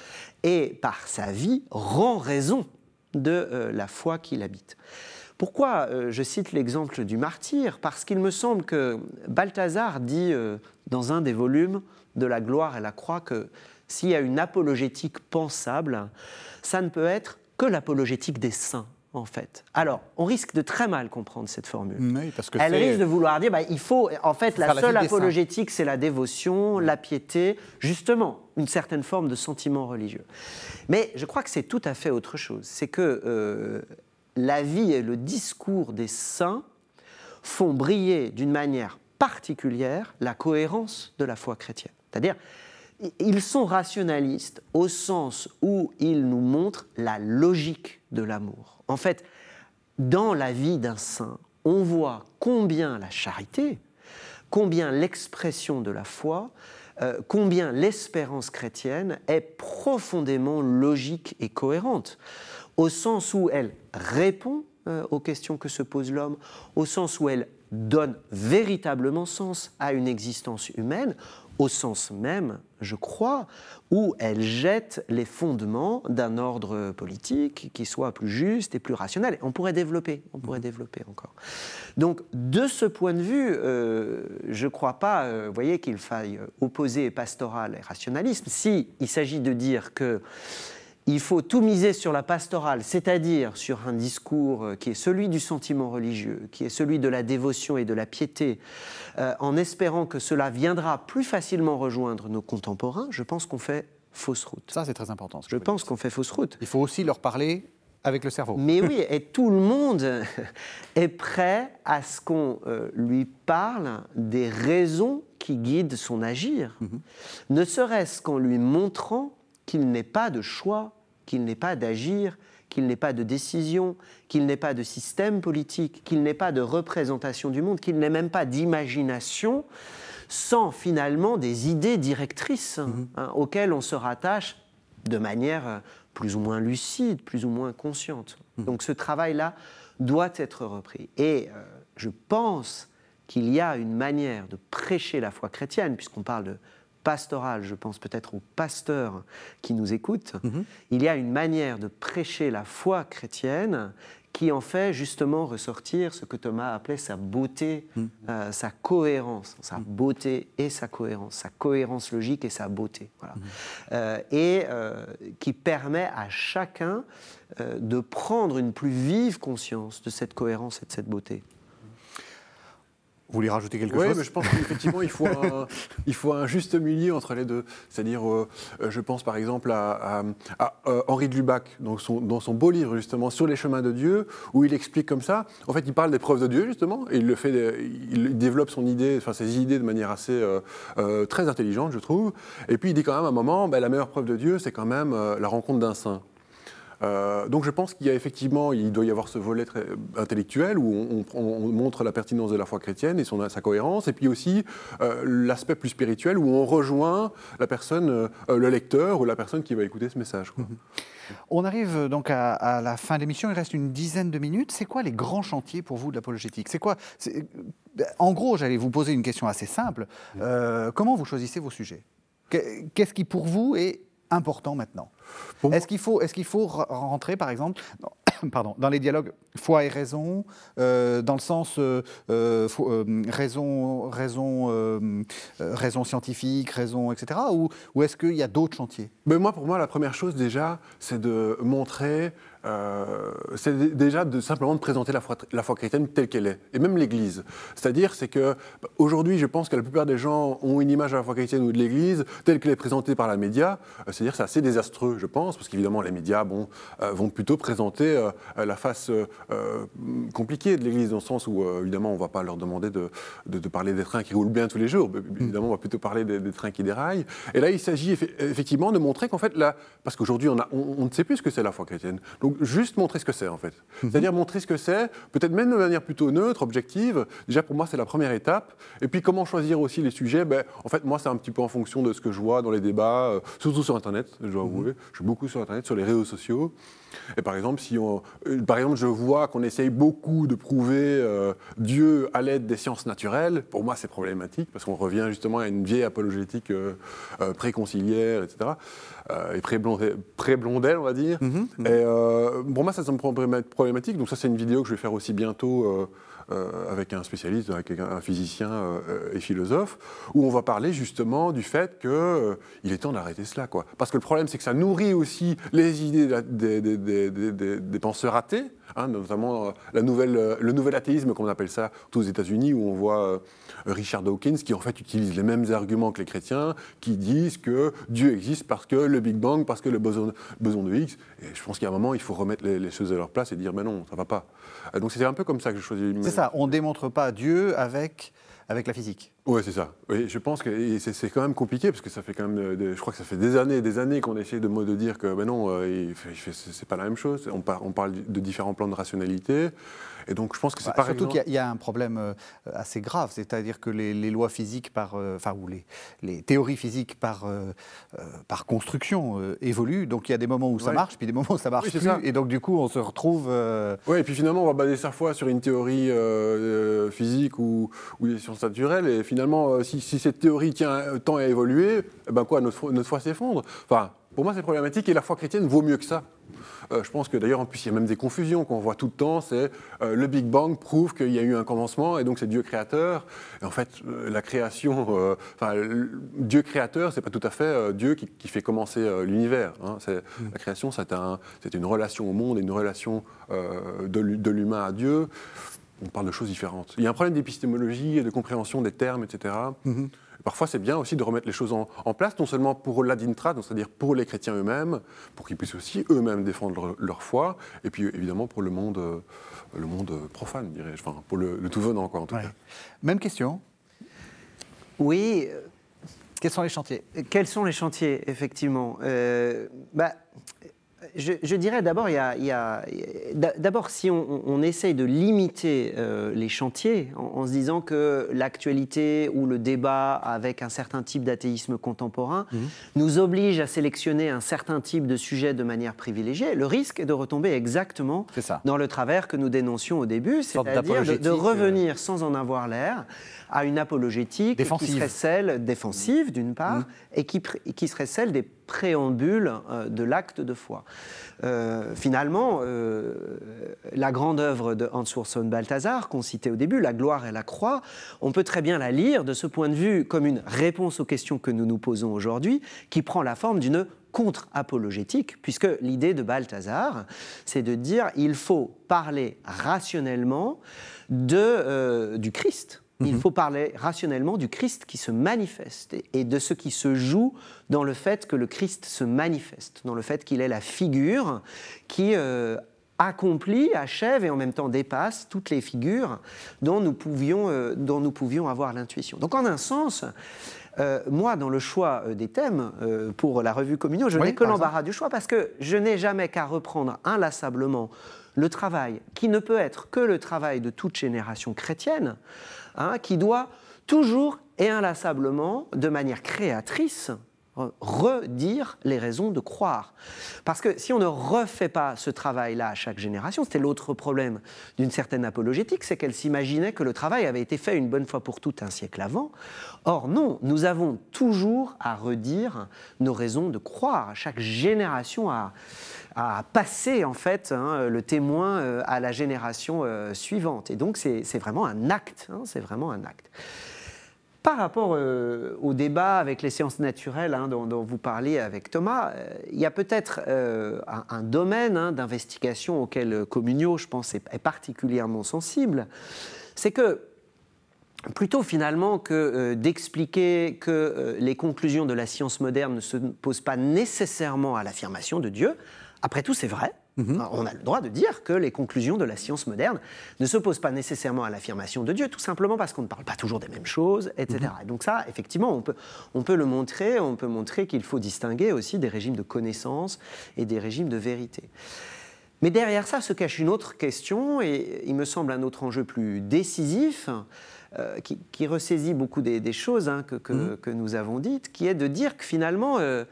[0.43, 2.65] et par sa vie, rend raison
[3.13, 4.77] de euh, la foi qu'il habite.
[5.37, 7.79] Pourquoi euh, je cite l'exemple du martyr?
[7.79, 11.81] Parce qu'il me semble que Balthazar dit euh, dans un des volumes
[12.15, 13.49] de la gloire et la croix que
[13.87, 16.09] s'il y a une apologétique pensable,
[16.61, 19.65] ça ne peut être que l'apologétique des saints en fait.
[19.73, 22.31] Alors, on risque de très mal comprendre cette formule.
[22.35, 25.69] parce que Elle risque de vouloir dire, bah, il faut, en fait, la seule apologétique,
[25.69, 30.25] c'est la dévotion, la piété, justement, une certaine forme de sentiment religieux.
[30.87, 32.63] Mais je crois que c'est tout à fait autre chose.
[32.63, 33.81] C'est que euh,
[34.35, 36.63] la vie et le discours des saints
[37.43, 41.93] font briller d'une manière particulière la cohérence de la foi chrétienne.
[42.11, 42.35] C'est-à-dire,
[43.19, 48.83] ils sont rationalistes au sens où ils nous montrent la logique de l'amour.
[48.87, 49.23] En fait,
[49.97, 53.79] dans la vie d'un saint, on voit combien la charité,
[54.49, 56.51] combien l'expression de la foi,
[57.01, 62.17] euh, combien l'espérance chrétienne est profondément logique et cohérente,
[62.77, 66.37] au sens où elle répond euh, aux questions que se pose l'homme,
[66.75, 71.15] au sens où elle donne véritablement sens à une existence humaine,
[71.61, 73.45] au sens même, je crois,
[73.91, 79.37] où elle jette les fondements d'un ordre politique qui soit plus juste et plus rationnel.
[79.43, 81.35] On pourrait développer, on pourrait développer encore.
[81.97, 86.39] Donc, de ce point de vue, euh, je ne crois pas, euh, voyez, qu'il faille
[86.61, 88.45] opposer pastoral et rationalisme.
[88.47, 90.19] Si il s'agit de dire que
[91.07, 95.29] il faut tout miser sur la pastorale, c'est-à-dire sur un discours euh, qui est celui
[95.29, 98.59] du sentiment religieux, qui est celui de la dévotion et de la piété,
[99.17, 103.87] euh, en espérant que cela viendra plus facilement rejoindre nos contemporains, je pense qu'on fait
[104.11, 104.69] fausse route.
[104.71, 105.41] Ça, c'est très important.
[105.47, 106.57] Je pense qu'on fait fausse route.
[106.61, 107.65] Il faut aussi leur parler
[108.03, 108.55] avec le cerveau.
[108.57, 110.23] Mais oui, et tout le monde
[110.95, 116.99] est prêt à ce qu'on euh, lui parle des raisons qui guident son agir, mhm.
[117.49, 119.33] ne serait-ce qu'en lui montrant
[119.71, 120.91] qu'il n'ait pas de choix,
[121.25, 123.95] qu'il n'ait pas d'agir, qu'il n'ait pas de décision,
[124.27, 128.09] qu'il n'ait pas de système politique, qu'il n'ait pas de représentation du monde, qu'il n'ait
[128.09, 129.63] même pas d'imagination,
[130.27, 133.07] sans finalement des idées directrices mhm.
[133.15, 134.57] hein, auxquelles on se rattache
[135.05, 135.79] de manière euh,
[136.13, 138.39] plus ou moins lucide, plus ou moins consciente.
[138.57, 138.65] Mhm.
[138.65, 139.55] Donc ce travail-là
[140.01, 141.07] doit être repris.
[141.15, 141.63] Et euh,
[141.95, 142.89] je pense
[143.27, 146.57] qu'il y a une manière de prêcher la foi chrétienne, puisqu'on parle de
[147.03, 149.23] pastorale, je pense peut-être aux pasteurs
[149.61, 150.63] qui nous écoutent, mhm.
[150.91, 153.91] il y a une manière de prêcher la foi chrétienne
[154.33, 158.09] qui en fait justement ressortir ce que Thomas appelait sa beauté, mhm.
[158.29, 159.83] euh, sa cohérence, sa mhm.
[159.83, 163.09] beauté et sa cohérence, sa cohérence logique et sa beauté.
[163.91, 165.05] Euh, et euh,
[165.39, 167.03] qui permet à chacun
[167.59, 171.43] de prendre une plus vive conscience de cette cohérence et de cette beauté.
[173.31, 175.67] Vous voulez rajouter quelque chose Oui, mais je pense qu'effectivement, il, faut un,
[176.05, 177.63] il faut un juste milieu entre les deux.
[177.89, 178.47] C'est-à-dire, euh,
[178.89, 180.23] je pense par exemple à,
[180.87, 183.93] euh, Henri de Lubac, dans son, dans son, beau livre justement sur les chemins de
[183.93, 185.45] Dieu, où il explique comme ça.
[185.67, 187.51] En fait, il parle des preuves de Dieu justement, et il le fait,
[188.11, 190.33] il développe son idée, enfin ses idées de manière assez
[190.97, 192.33] euh, très intelligente, je trouve.
[192.67, 194.59] Et puis il dit quand même à un moment, ben, la meilleure preuve de Dieu,
[194.59, 196.21] c'est quand même la rencontre d'un saint.
[197.03, 199.85] Euh, donc je pense qu'il y a effectivement, il doit y avoir ce volet très
[200.17, 204.13] intellectuel où on, montre la pertinence de la foi chrétienne et son, sa cohérence, et
[204.13, 204.63] puis aussi
[205.01, 209.63] euh, l'aspect plus spirituel où on rejoint la personne, euh, le lecteur ou la personne
[209.63, 210.53] qui va écouter ce message.
[210.57, 210.65] Mhm.
[211.49, 214.73] On arrive donc à, la fin de l'émission, il reste une dizaine de minutes.
[214.73, 216.67] C'est quoi les grands chantiers pour vous de l'apologétique?
[216.67, 216.97] C'est quoi
[218.19, 220.07] En gros, j'allais vous poser une question assez simple.
[220.93, 222.03] comment vous choisissez vos sujets?
[222.49, 225.11] Qu'est-ce qui pour vous est important maintenant.
[225.71, 228.11] Est-ce qu'il faut, est qu'il faut rentrer, par exemple, dans,
[228.51, 230.45] pardon, dans les dialogues foi et raison,
[230.79, 232.67] euh, dans le sens euh, euh,
[233.27, 235.23] raison, raison,
[235.59, 239.11] raison scientifique, raison, etc., ou, ou est-ce qu'il y a d'autres chantiers?
[239.25, 242.33] Mais moi, Pour moi, la première chose déjà, c'est de montrer
[242.65, 246.59] euh, c'est déjà de simplement de présenter la foi, la foi chrétienne telle qu'elle est,
[246.73, 247.43] et même l'Église.
[247.75, 248.55] C'est-à-dire, c'est que
[248.97, 251.63] aujourd'hui, je pense que la plupart des gens ont une image de la foi chrétienne
[251.63, 253.79] ou de l'Église telle qu'elle est présentée par la média.
[254.07, 256.69] Euh, c'est-à-dire, c'est assez désastreux, je pense, parce qu'évidemment, les médias, bon,
[257.01, 259.11] euh, vont plutôt présenter la face
[260.33, 263.09] compliquée de l'Église, dans le sens où, évidemment, on ne va pas leur demander de,
[263.45, 265.09] de, parler des trains qui roulent bien tous les jours.
[265.39, 267.25] Évidemment, on va plutôt parler des, trains qui déraillent.
[267.53, 271.05] Et là, il s'agit effectivement de montrer qu'en fait, là, parce qu'aujourd'hui, on, on, on,
[271.05, 272.19] ne sait plus ce que c'est la foi chrétienne.
[272.41, 273.73] Donc, juste montrer ce que c'est en fait.
[274.03, 274.11] Mhm.
[274.11, 277.25] C'est-à-dire montrer ce que c'est, peut-être même de manière plutôt neutre, objective.
[277.47, 278.73] Déjà pour moi c'est la première étape.
[279.01, 280.45] Et puis comment choisir aussi les sujets?
[280.45, 282.61] Ben, En fait moi c'est un petit peu en fonction de ce que je vois
[282.61, 284.69] dans les débats, euh, surtout sur Internet, je dois mhm.
[284.69, 284.93] avouer.
[285.11, 286.73] Je suis beaucoup sur Internet, sur les réseaux sociaux.
[287.37, 290.97] Et par exemple, si on, euh, par exemple, je vois qu'on essaye beaucoup de prouver
[290.97, 295.59] euh, Dieu à l'aide des sciences naturelles, pour moi c'est problématique parce qu'on revient justement
[295.59, 296.71] à une vieille apologétique
[297.57, 298.71] préconciliaire, etc.
[299.55, 299.61] et
[300.37, 301.37] pré-blondelle, on va dire.
[301.41, 301.67] Mhm.
[301.85, 302.03] Et
[302.73, 304.17] pour moi, ça, ça me prend problématique.
[304.17, 306.05] Donc ça, c'est une vidéo que je vais faire aussi bientôt euh, euh,
[306.89, 309.97] avec un spécialiste, avec un physicien euh, et philosophe,
[310.33, 313.67] où on va parler justement du fait qu'il est temps d'arrêter cela.
[313.67, 313.85] Quoi.
[313.97, 316.81] Parce que le problème, c'est que ça nourrit aussi les idées des,
[317.79, 321.69] des penseurs athées, Hein, notamment euh, la nouvelle, euh, le nouvel athéisme, comme on appelle
[321.69, 323.39] ça, aux États-Unis, où on voit euh,
[323.85, 327.93] Richard Dawkins qui en fait utilise les mêmes arguments que les chrétiens, qui disent que
[328.09, 331.17] Dieu existe parce que le Big Bang, parce que le boson, de Higgs.
[331.41, 333.55] Et je pense qu'à un moment, il faut remettre les, choses à leur place et
[333.55, 334.45] dire, mais non, ça va pas.
[334.99, 336.15] Donc c'était un peu comme ça que je choisis.
[336.21, 338.33] C'est ça, on démontre pas Dieu avec
[338.71, 339.31] avec la physique.
[339.47, 339.91] Oui, c'est ça.
[340.07, 342.99] Oui, je pense que c'est quand même compliqué parce que ça fait quand même, je
[342.99, 345.33] crois que ça fait des années et des années qu'on essaie de, de dire que
[345.33, 346.13] ben non, euh,
[346.51, 347.49] c'est pas la même chose.
[347.51, 349.69] On, on parle de différents plans de rationalité.
[350.27, 352.33] Et donc je pense que c'est bah, Surtout qu'il y, a un problème euh,
[352.71, 355.83] assez grave, c'est-à-dire que les, lois physiques par, euh, enfin ou les,
[356.21, 357.45] les, théories physiques par,
[358.47, 360.05] par construction évoluent.
[360.05, 361.89] Donc il y a des moments où ça marche, puis des moments où ça marche
[361.89, 362.07] plus.
[362.23, 363.49] Et donc du coup on se retrouve.
[364.05, 366.11] Oui, et puis finalement on va baser sa foi sur une théorie
[367.11, 367.89] physique ou,
[368.19, 369.07] ou des sciences naturelles.
[369.07, 373.61] Et finalement, si, cette théorie tient tant à évoluer, eh ben quoi, notre, foi s'effondre.
[373.85, 376.23] Enfin, pour moi, c'est problématique et la foi chrétienne vaut mieux que ça.
[376.91, 378.95] Euh, je pense que d'ailleurs, en plus, il y a même des confusions qu'on voit
[378.95, 379.39] tout le temps.
[379.39, 379.71] C'est
[380.01, 382.61] euh, le Big Bang prouve qu'il y a eu un commencement et donc c'est Dieu
[382.61, 383.25] créateur.
[383.61, 385.37] En fait, euh, la création,
[386.35, 389.75] Dieu créateur, c'est pas tout à fait Dieu qui, fait commencer l'univers.
[389.81, 389.97] Hein.
[390.51, 391.39] La création, c'est un,
[391.73, 395.29] une relation au monde et une relation de l'humain à Dieu
[396.03, 396.95] on parle de choses différentes.
[396.97, 399.53] Il y a un problème d'épistémologie et de compréhension des termes, etc.
[400.43, 403.89] Parfois, c'est bien aussi de remettre les choses en, place, non seulement pour l'adintra, c'est-à-dire
[403.89, 405.01] pour les chrétiens eux-mêmes,
[405.35, 409.19] pour qu'ils puissent aussi eux-mêmes défendre leur, foi, et puis évidemment pour le monde, euh,
[409.75, 412.51] le monde profane, dirais-je, enfin, pour le, tout venant, quoi, en tout cas.
[413.03, 413.61] Même question?
[414.97, 415.47] Oui.
[416.39, 417.03] Quels sont les chantiers?
[417.29, 418.97] Quels sont les chantiers, effectivement?
[419.03, 420.15] Euh, bah,
[421.15, 422.85] je, dirais d'abord, il y a,
[423.57, 429.47] d'abord si on, essaye de limiter euh, les chantiers en, se disant que l'actualité ou
[429.47, 432.59] le débat avec un certain type d'athéisme contemporain mhm.
[432.95, 437.05] nous oblige à sélectionner un certain type de sujet de manière privilégiée, le risque est
[437.05, 438.27] de retomber exactement
[438.63, 441.33] dans le travers que nous dénoncions au début, c'est-à-dire de, euh.
[441.33, 443.05] revenir sans en avoir l'air
[443.49, 446.85] à une apologétique qui serait celle défensive d'une part mhm.
[447.15, 447.41] et qui,
[447.75, 450.85] qui serait celle des préambule euh, de l'acte de foi.
[451.43, 453.37] Euh, finalement, euh,
[453.91, 457.43] la grande œuvre de Hans Urs Balthasar, qu'on citait au début, La gloire et la
[457.43, 457.81] croix,
[458.21, 461.05] on peut très bien la lire de ce point de vue comme une réponse aux
[461.05, 466.23] questions que nous nous posons aujourd'hui, qui prend la forme d'une contre-apologétique, puisque l'idée de
[466.23, 467.05] Balthasar,
[467.45, 470.61] c'est de dire il faut parler rationnellement
[471.09, 473.19] de, du Christ, il mhm.
[473.21, 477.33] faut parler rationnellement du Christ qui se manifeste et de ce qui se joue
[477.69, 481.41] dans le fait que le Christ se manifeste, dans le fait qu'il est la figure
[481.87, 482.57] qui euh,
[482.97, 486.19] accomplit, achève et en même temps dépasse toutes les figures
[486.61, 489.17] dont nous pouvions, euh, dont nous pouvions avoir l'intuition.
[489.17, 490.05] Donc en un sens,
[490.79, 492.71] euh, moi, dans le choix des thèmes
[493.17, 496.29] pour la revue Communion, je n'ai que l'embarras du choix parce que je n'ai jamais
[496.29, 497.89] qu'à reprendre inlassablement
[498.35, 502.15] le travail, qui ne peut être que le travail de toute génération chrétienne,
[502.75, 503.49] Hein, qui doit
[503.87, 507.11] toujours et inlassablement, de manière créatrice,
[507.55, 509.93] redire les raisons de croire.
[510.45, 514.39] Parce que si on ne refait pas ce travail-là à chaque génération, c'était l'autre problème
[514.77, 518.23] d'une certaine apologétique, c'est qu'elle s'imaginait que le travail avait été fait une bonne fois
[518.23, 519.31] pour toutes un siècle avant.
[519.83, 522.67] Or non, nous avons toujours à redire
[522.99, 524.15] nos raisons de croire.
[524.15, 525.53] Chaque génération à,
[526.15, 530.71] à passer en fait hein, le témoin euh, à la génération euh, suivante.
[530.71, 533.29] Et donc c'est vraiment un acte, hein, c'est vraiment un acte.
[534.43, 539.13] Par rapport euh, au débat avec les sciences naturelles hein, dont, vous parliez avec Thomas,
[539.51, 545.87] il y a peut-être un, domaine d'investigation auquel Communio, je pense, est, particulièrement sensible.
[546.55, 547.01] C'est que
[548.15, 553.57] plutôt finalement que d'expliquer que les conclusions de la science moderne ne se posent pas
[553.57, 555.55] nécessairement à l'affirmation de Dieu,
[556.01, 556.73] après tout, c'est vrai.
[556.97, 557.25] Mhm.
[557.31, 559.79] On a le droit de dire que les conclusions de la science moderne
[560.19, 563.15] ne s'opposent pas nécessairement à l'affirmation de Dieu, tout simplement parce qu'on ne parle pas
[563.15, 564.39] toujours des mêmes choses, etc.
[564.41, 564.63] Mhm.
[564.63, 565.75] Et donc ça, effectivement, on peut,
[566.13, 569.99] on peut le montrer, on peut montrer qu'il faut distinguer aussi des régimes de connaissance
[570.35, 571.43] et des régimes de vérité.
[572.41, 575.83] Mais derrière ça se cache une autre question, et il me semble un autre enjeu
[575.83, 577.09] plus décisif,
[577.79, 580.57] euh, qui, ressaisit beaucoup des, choses hein, que, mhm.
[580.57, 583.05] que, nous avons dites, qui est de dire que finalement, euh,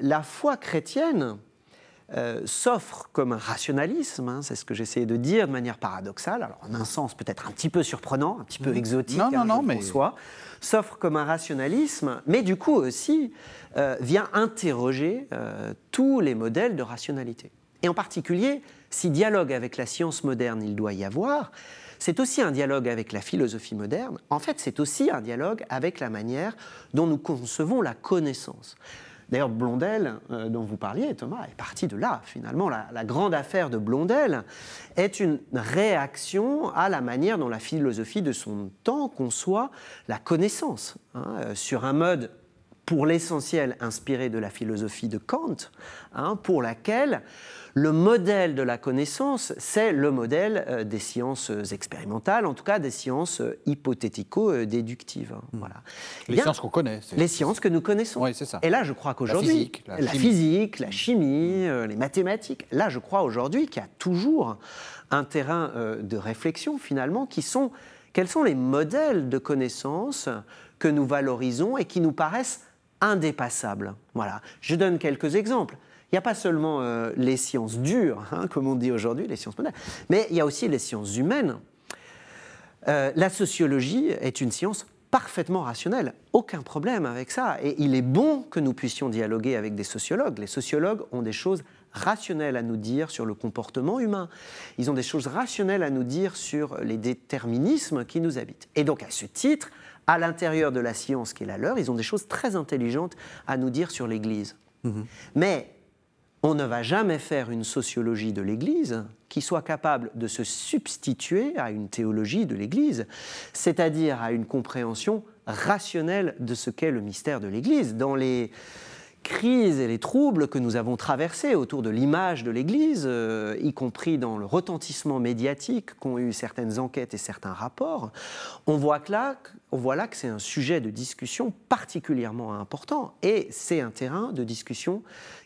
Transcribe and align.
la 0.00 0.22
foi 0.22 0.56
chrétienne, 0.56 1.36
euh, 2.14 2.42
s'offre 2.44 3.08
comme 3.12 3.32
un 3.32 3.36
rationalisme, 3.36 4.28
hein, 4.28 4.40
c'est 4.40 4.54
ce 4.54 4.64
que 4.64 4.74
j'essayais 4.74 5.06
de 5.06 5.16
dire 5.16 5.48
de 5.48 5.52
manière 5.52 5.76
paradoxale, 5.76 6.42
alors 6.44 6.58
en 6.62 6.72
un 6.74 6.84
sens 6.84 7.14
peut-être 7.14 7.48
un 7.48 7.50
petit 7.50 7.68
peu 7.68 7.82
surprenant, 7.82 8.38
un 8.40 8.44
petit 8.44 8.60
peu 8.60 8.76
exotique, 8.76 9.18
non, 9.18 9.30
non, 9.32 9.44
non, 9.44 9.62
mais... 9.62 9.80
s'offre 10.60 10.98
comme 10.98 11.16
un 11.16 11.24
rationalisme, 11.24 12.22
mais 12.26 12.42
du 12.42 12.54
coup 12.54 12.74
aussi 12.74 13.32
euh, 13.76 13.96
vient 14.00 14.28
interroger 14.32 15.26
euh, 15.32 15.74
tous 15.90 16.20
les 16.20 16.36
modèles 16.36 16.76
de 16.76 16.82
rationalité. 16.82 17.50
Et 17.82 17.88
en 17.88 17.94
particulier, 17.94 18.62
si 18.88 19.10
dialogue 19.10 19.52
avec 19.52 19.76
la 19.76 19.86
science 19.86 20.22
moderne 20.22 20.62
il 20.62 20.76
doit 20.76 20.92
y 20.92 21.04
avoir, 21.04 21.50
c'est 21.98 22.20
aussi 22.20 22.40
un 22.40 22.52
dialogue 22.52 22.88
avec 22.88 23.12
la 23.12 23.20
philosophie 23.20 23.74
moderne. 23.74 24.18
En 24.30 24.38
fait, 24.38 24.60
c'est 24.60 24.80
aussi 24.80 25.10
un 25.10 25.20
dialogue 25.20 25.64
avec 25.70 25.98
la 25.98 26.10
manière 26.10 26.56
dont 26.94 27.06
nous 27.06 27.18
concevons 27.18 27.82
la 27.82 27.94
connaissance. 27.94 28.76
D'ailleurs, 29.28 29.48
Blondel, 29.48 30.14
euh, 30.30 30.48
dont 30.48 30.62
vous 30.62 30.76
parliez, 30.76 31.14
Thomas, 31.14 31.44
est 31.50 31.56
parti 31.56 31.88
de 31.88 31.96
là, 31.96 32.20
finalement. 32.24 32.68
La, 32.68 33.04
grande 33.04 33.34
affaire 33.34 33.70
de 33.70 33.78
Blondel 33.78 34.44
est 34.96 35.20
une 35.20 35.40
réaction 35.52 36.70
à 36.70 36.88
la 36.88 37.00
manière 37.00 37.38
dont 37.38 37.48
la 37.48 37.58
philosophie 37.58 38.22
de 38.22 38.32
son 38.32 38.70
temps 38.84 39.08
conçoit 39.08 39.70
la 40.08 40.18
connaissance, 40.18 40.96
hein, 41.14 41.24
euh, 41.38 41.54
sur 41.54 41.84
un 41.84 41.92
mode 41.92 42.30
pour 42.86 43.04
l'essentiel 43.04 43.76
inspiré 43.80 44.30
de 44.30 44.38
la 44.38 44.48
philosophie 44.48 45.08
de 45.08 45.18
Kant, 45.18 45.56
hein, 46.14 46.36
pour 46.36 46.62
laquelle 46.62 47.22
le 47.74 47.92
modèle 47.92 48.54
de 48.54 48.62
la 48.62 48.78
connaissance, 48.78 49.52
c'est 49.58 49.92
le 49.92 50.10
modèle 50.10 50.64
euh, 50.68 50.84
des 50.84 51.00
sciences 51.00 51.50
expérimentales, 51.72 52.46
en 52.46 52.54
tout 52.54 52.64
cas 52.64 52.78
des 52.78 52.92
sciences 52.92 53.42
euh, 53.42 53.58
hypothético-déductives. 53.66 55.34
Hein, 55.34 55.42
hmm. 55.52 55.58
Voilà. 55.58 55.74
Les 56.28 56.40
sciences 56.40 56.60
qu'on 56.60 56.70
connaît. 56.70 57.00
Les 57.16 57.28
sciences 57.28 57.60
que 57.60 57.68
nous 57.68 57.82
connaissons. 57.82 58.22
Oui, 58.22 58.32
c'est 58.32 58.46
ça. 58.46 58.60
Et 58.62 58.70
là, 58.70 58.84
je 58.84 58.94
crois 58.94 59.12
qu'aujourd'hui, 59.14 59.72
la, 59.88 60.06
physique, 60.06 60.78
la, 60.78 60.90
chimie, 60.90 61.66
euh, 61.66 61.86
les 61.86 61.96
mathématiques, 61.96 62.66
là, 62.70 62.88
je 62.88 63.00
crois 63.00 63.24
aujourd'hui 63.24 63.66
qu'il 63.66 63.82
y 63.82 63.84
a 63.84 63.88
toujours 63.98 64.56
un 65.10 65.24
terrain 65.24 65.72
de 66.00 66.16
réflexion, 66.16 66.78
finalement, 66.78 67.26
qui 67.26 67.42
sont 67.42 67.70
quels 68.12 68.26
sont 68.26 68.42
les 68.42 68.54
modèles 68.54 69.28
de 69.28 69.38
connaissances 69.38 70.30
que 70.78 70.88
nous 70.88 71.06
valorisons 71.06 71.76
et 71.76 71.84
qui 71.84 72.00
nous 72.00 72.12
paraissent 72.12 72.62
indépassables. 73.00 73.94
Voilà. 74.14 74.40
Je 74.60 74.74
donne 74.74 74.98
quelques 74.98 75.34
exemples. 75.34 75.76
Il 76.12 76.14
n'y 76.14 76.18
a 76.18 76.22
pas 76.22 76.34
seulement 76.34 76.80
euh, 76.80 77.12
les 77.16 77.36
sciences 77.36 77.78
dures, 77.78 78.24
hein, 78.30 78.46
comme 78.46 78.68
on 78.68 78.76
dit 78.76 78.92
aujourd'hui, 78.92 79.26
les 79.26 79.36
sciences 79.36 79.58
modernes, 79.58 79.74
mais 80.08 80.26
il 80.30 80.36
y 80.36 80.40
a 80.40 80.46
aussi 80.46 80.68
les 80.68 80.78
sciences 80.78 81.16
humaines. 81.16 81.56
Euh, 82.88 83.10
la 83.16 83.28
sociologie 83.28 84.08
est 84.20 84.40
une 84.40 84.52
science 84.52 84.86
parfaitement 85.10 85.62
rationnel, 85.62 86.14
aucun 86.32 86.62
problème 86.62 87.06
avec 87.06 87.30
ça. 87.30 87.58
Et 87.62 87.74
il 87.78 87.94
est 87.94 88.02
bon 88.02 88.42
que 88.42 88.60
nous 88.60 88.72
puissions 88.72 89.08
dialoguer 89.08 89.56
avec 89.56 89.74
des 89.74 89.84
sociologues. 89.84 90.38
Les 90.38 90.46
sociologues 90.46 91.02
ont 91.10 91.22
des 91.22 91.32
choses 91.32 91.64
rationnelles 91.92 92.56
à 92.56 92.62
nous 92.62 92.76
dire 92.76 93.10
sur 93.10 93.24
le 93.24 93.34
comportement 93.34 93.98
humain. 93.98 94.28
Ils 94.78 94.90
ont 94.90 94.94
des 94.94 95.02
choses 95.02 95.26
rationnelles 95.26 95.82
à 95.82 95.90
nous 95.90 96.04
dire 96.04 96.36
sur 96.36 96.78
les 96.82 96.98
déterminismes 96.98 98.04
qui 98.04 98.20
nous 98.20 98.38
habitent. 98.38 98.68
Et 98.76 98.84
donc 98.84 99.02
à 99.02 99.10
ce 99.10 99.26
titre, 99.26 99.70
à 100.06 100.18
l'intérieur 100.18 100.72
de 100.72 100.80
la 100.80 100.94
science 100.94 101.32
qui 101.32 101.42
est 101.42 101.46
la 101.46 101.58
leur, 101.58 101.78
ils 101.78 101.90
ont 101.90 101.94
des 101.94 102.02
choses 102.02 102.28
très 102.28 102.56
intelligentes 102.56 103.16
à 103.46 103.56
nous 103.56 103.70
dire 103.70 103.90
sur 103.90 104.06
l'Église. 104.06 104.56
Mais 105.34 105.72
on 106.42 106.54
ne 106.54 106.64
va 106.64 106.82
jamais 106.82 107.18
faire 107.18 107.50
une 107.50 107.64
sociologie 107.64 108.32
de 108.32 108.40
l'Église 108.40 109.04
qui 109.28 109.40
soit 109.40 109.62
capable 109.62 110.12
de 110.14 110.28
se 110.28 110.44
substituer 110.44 111.56
à 111.58 111.72
une 111.72 111.88
théologie 111.88 112.46
de 112.46 112.54
l'Église, 112.54 113.06
c'est-à-dire 113.52 114.22
à 114.22 114.30
une 114.30 114.46
compréhension 114.46 115.24
rationnelle 115.46 116.36
de 116.38 116.54
ce 116.54 116.70
qu'est 116.70 116.92
le 116.92 117.00
mystère 117.00 117.40
de 117.40 117.48
l'Église. 117.48 117.96
Dans 117.96 118.14
les 118.14 118.52
crises 119.26 119.80
et 119.80 119.88
les 119.88 119.98
troubles 119.98 120.48
que 120.48 120.58
nous 120.58 120.76
avons 120.76 120.96
traversés 120.96 121.54
autour 121.54 121.82
de 121.82 121.90
l'image 121.90 122.44
de 122.44 122.50
l'Église, 122.50 123.04
euh, 123.06 123.56
y 123.60 123.72
compris 123.72 124.18
dans 124.18 124.38
le 124.38 124.46
retentissement 124.46 125.18
médiatique 125.18 125.94
qu'ont 125.94 126.18
eu 126.18 126.32
certaines 126.32 126.78
enquêtes 126.78 127.12
et 127.12 127.18
certains 127.18 127.52
rapports, 127.52 128.12
on 128.66 128.76
voit 128.76 129.00
que 129.00 129.12
là, 129.12 129.36
on 129.72 129.76
voit 129.76 129.96
là 129.96 130.06
que 130.06 130.16
c'est 130.16 130.28
un 130.28 130.38
sujet 130.38 130.80
de 130.80 130.90
discussion 130.90 131.52
particulièrement 131.68 132.54
important 132.54 133.14
et 133.22 133.48
c'est 133.50 133.80
un 133.80 133.90
terrain 133.90 134.32
de 134.32 134.44
discussion 134.44 135.02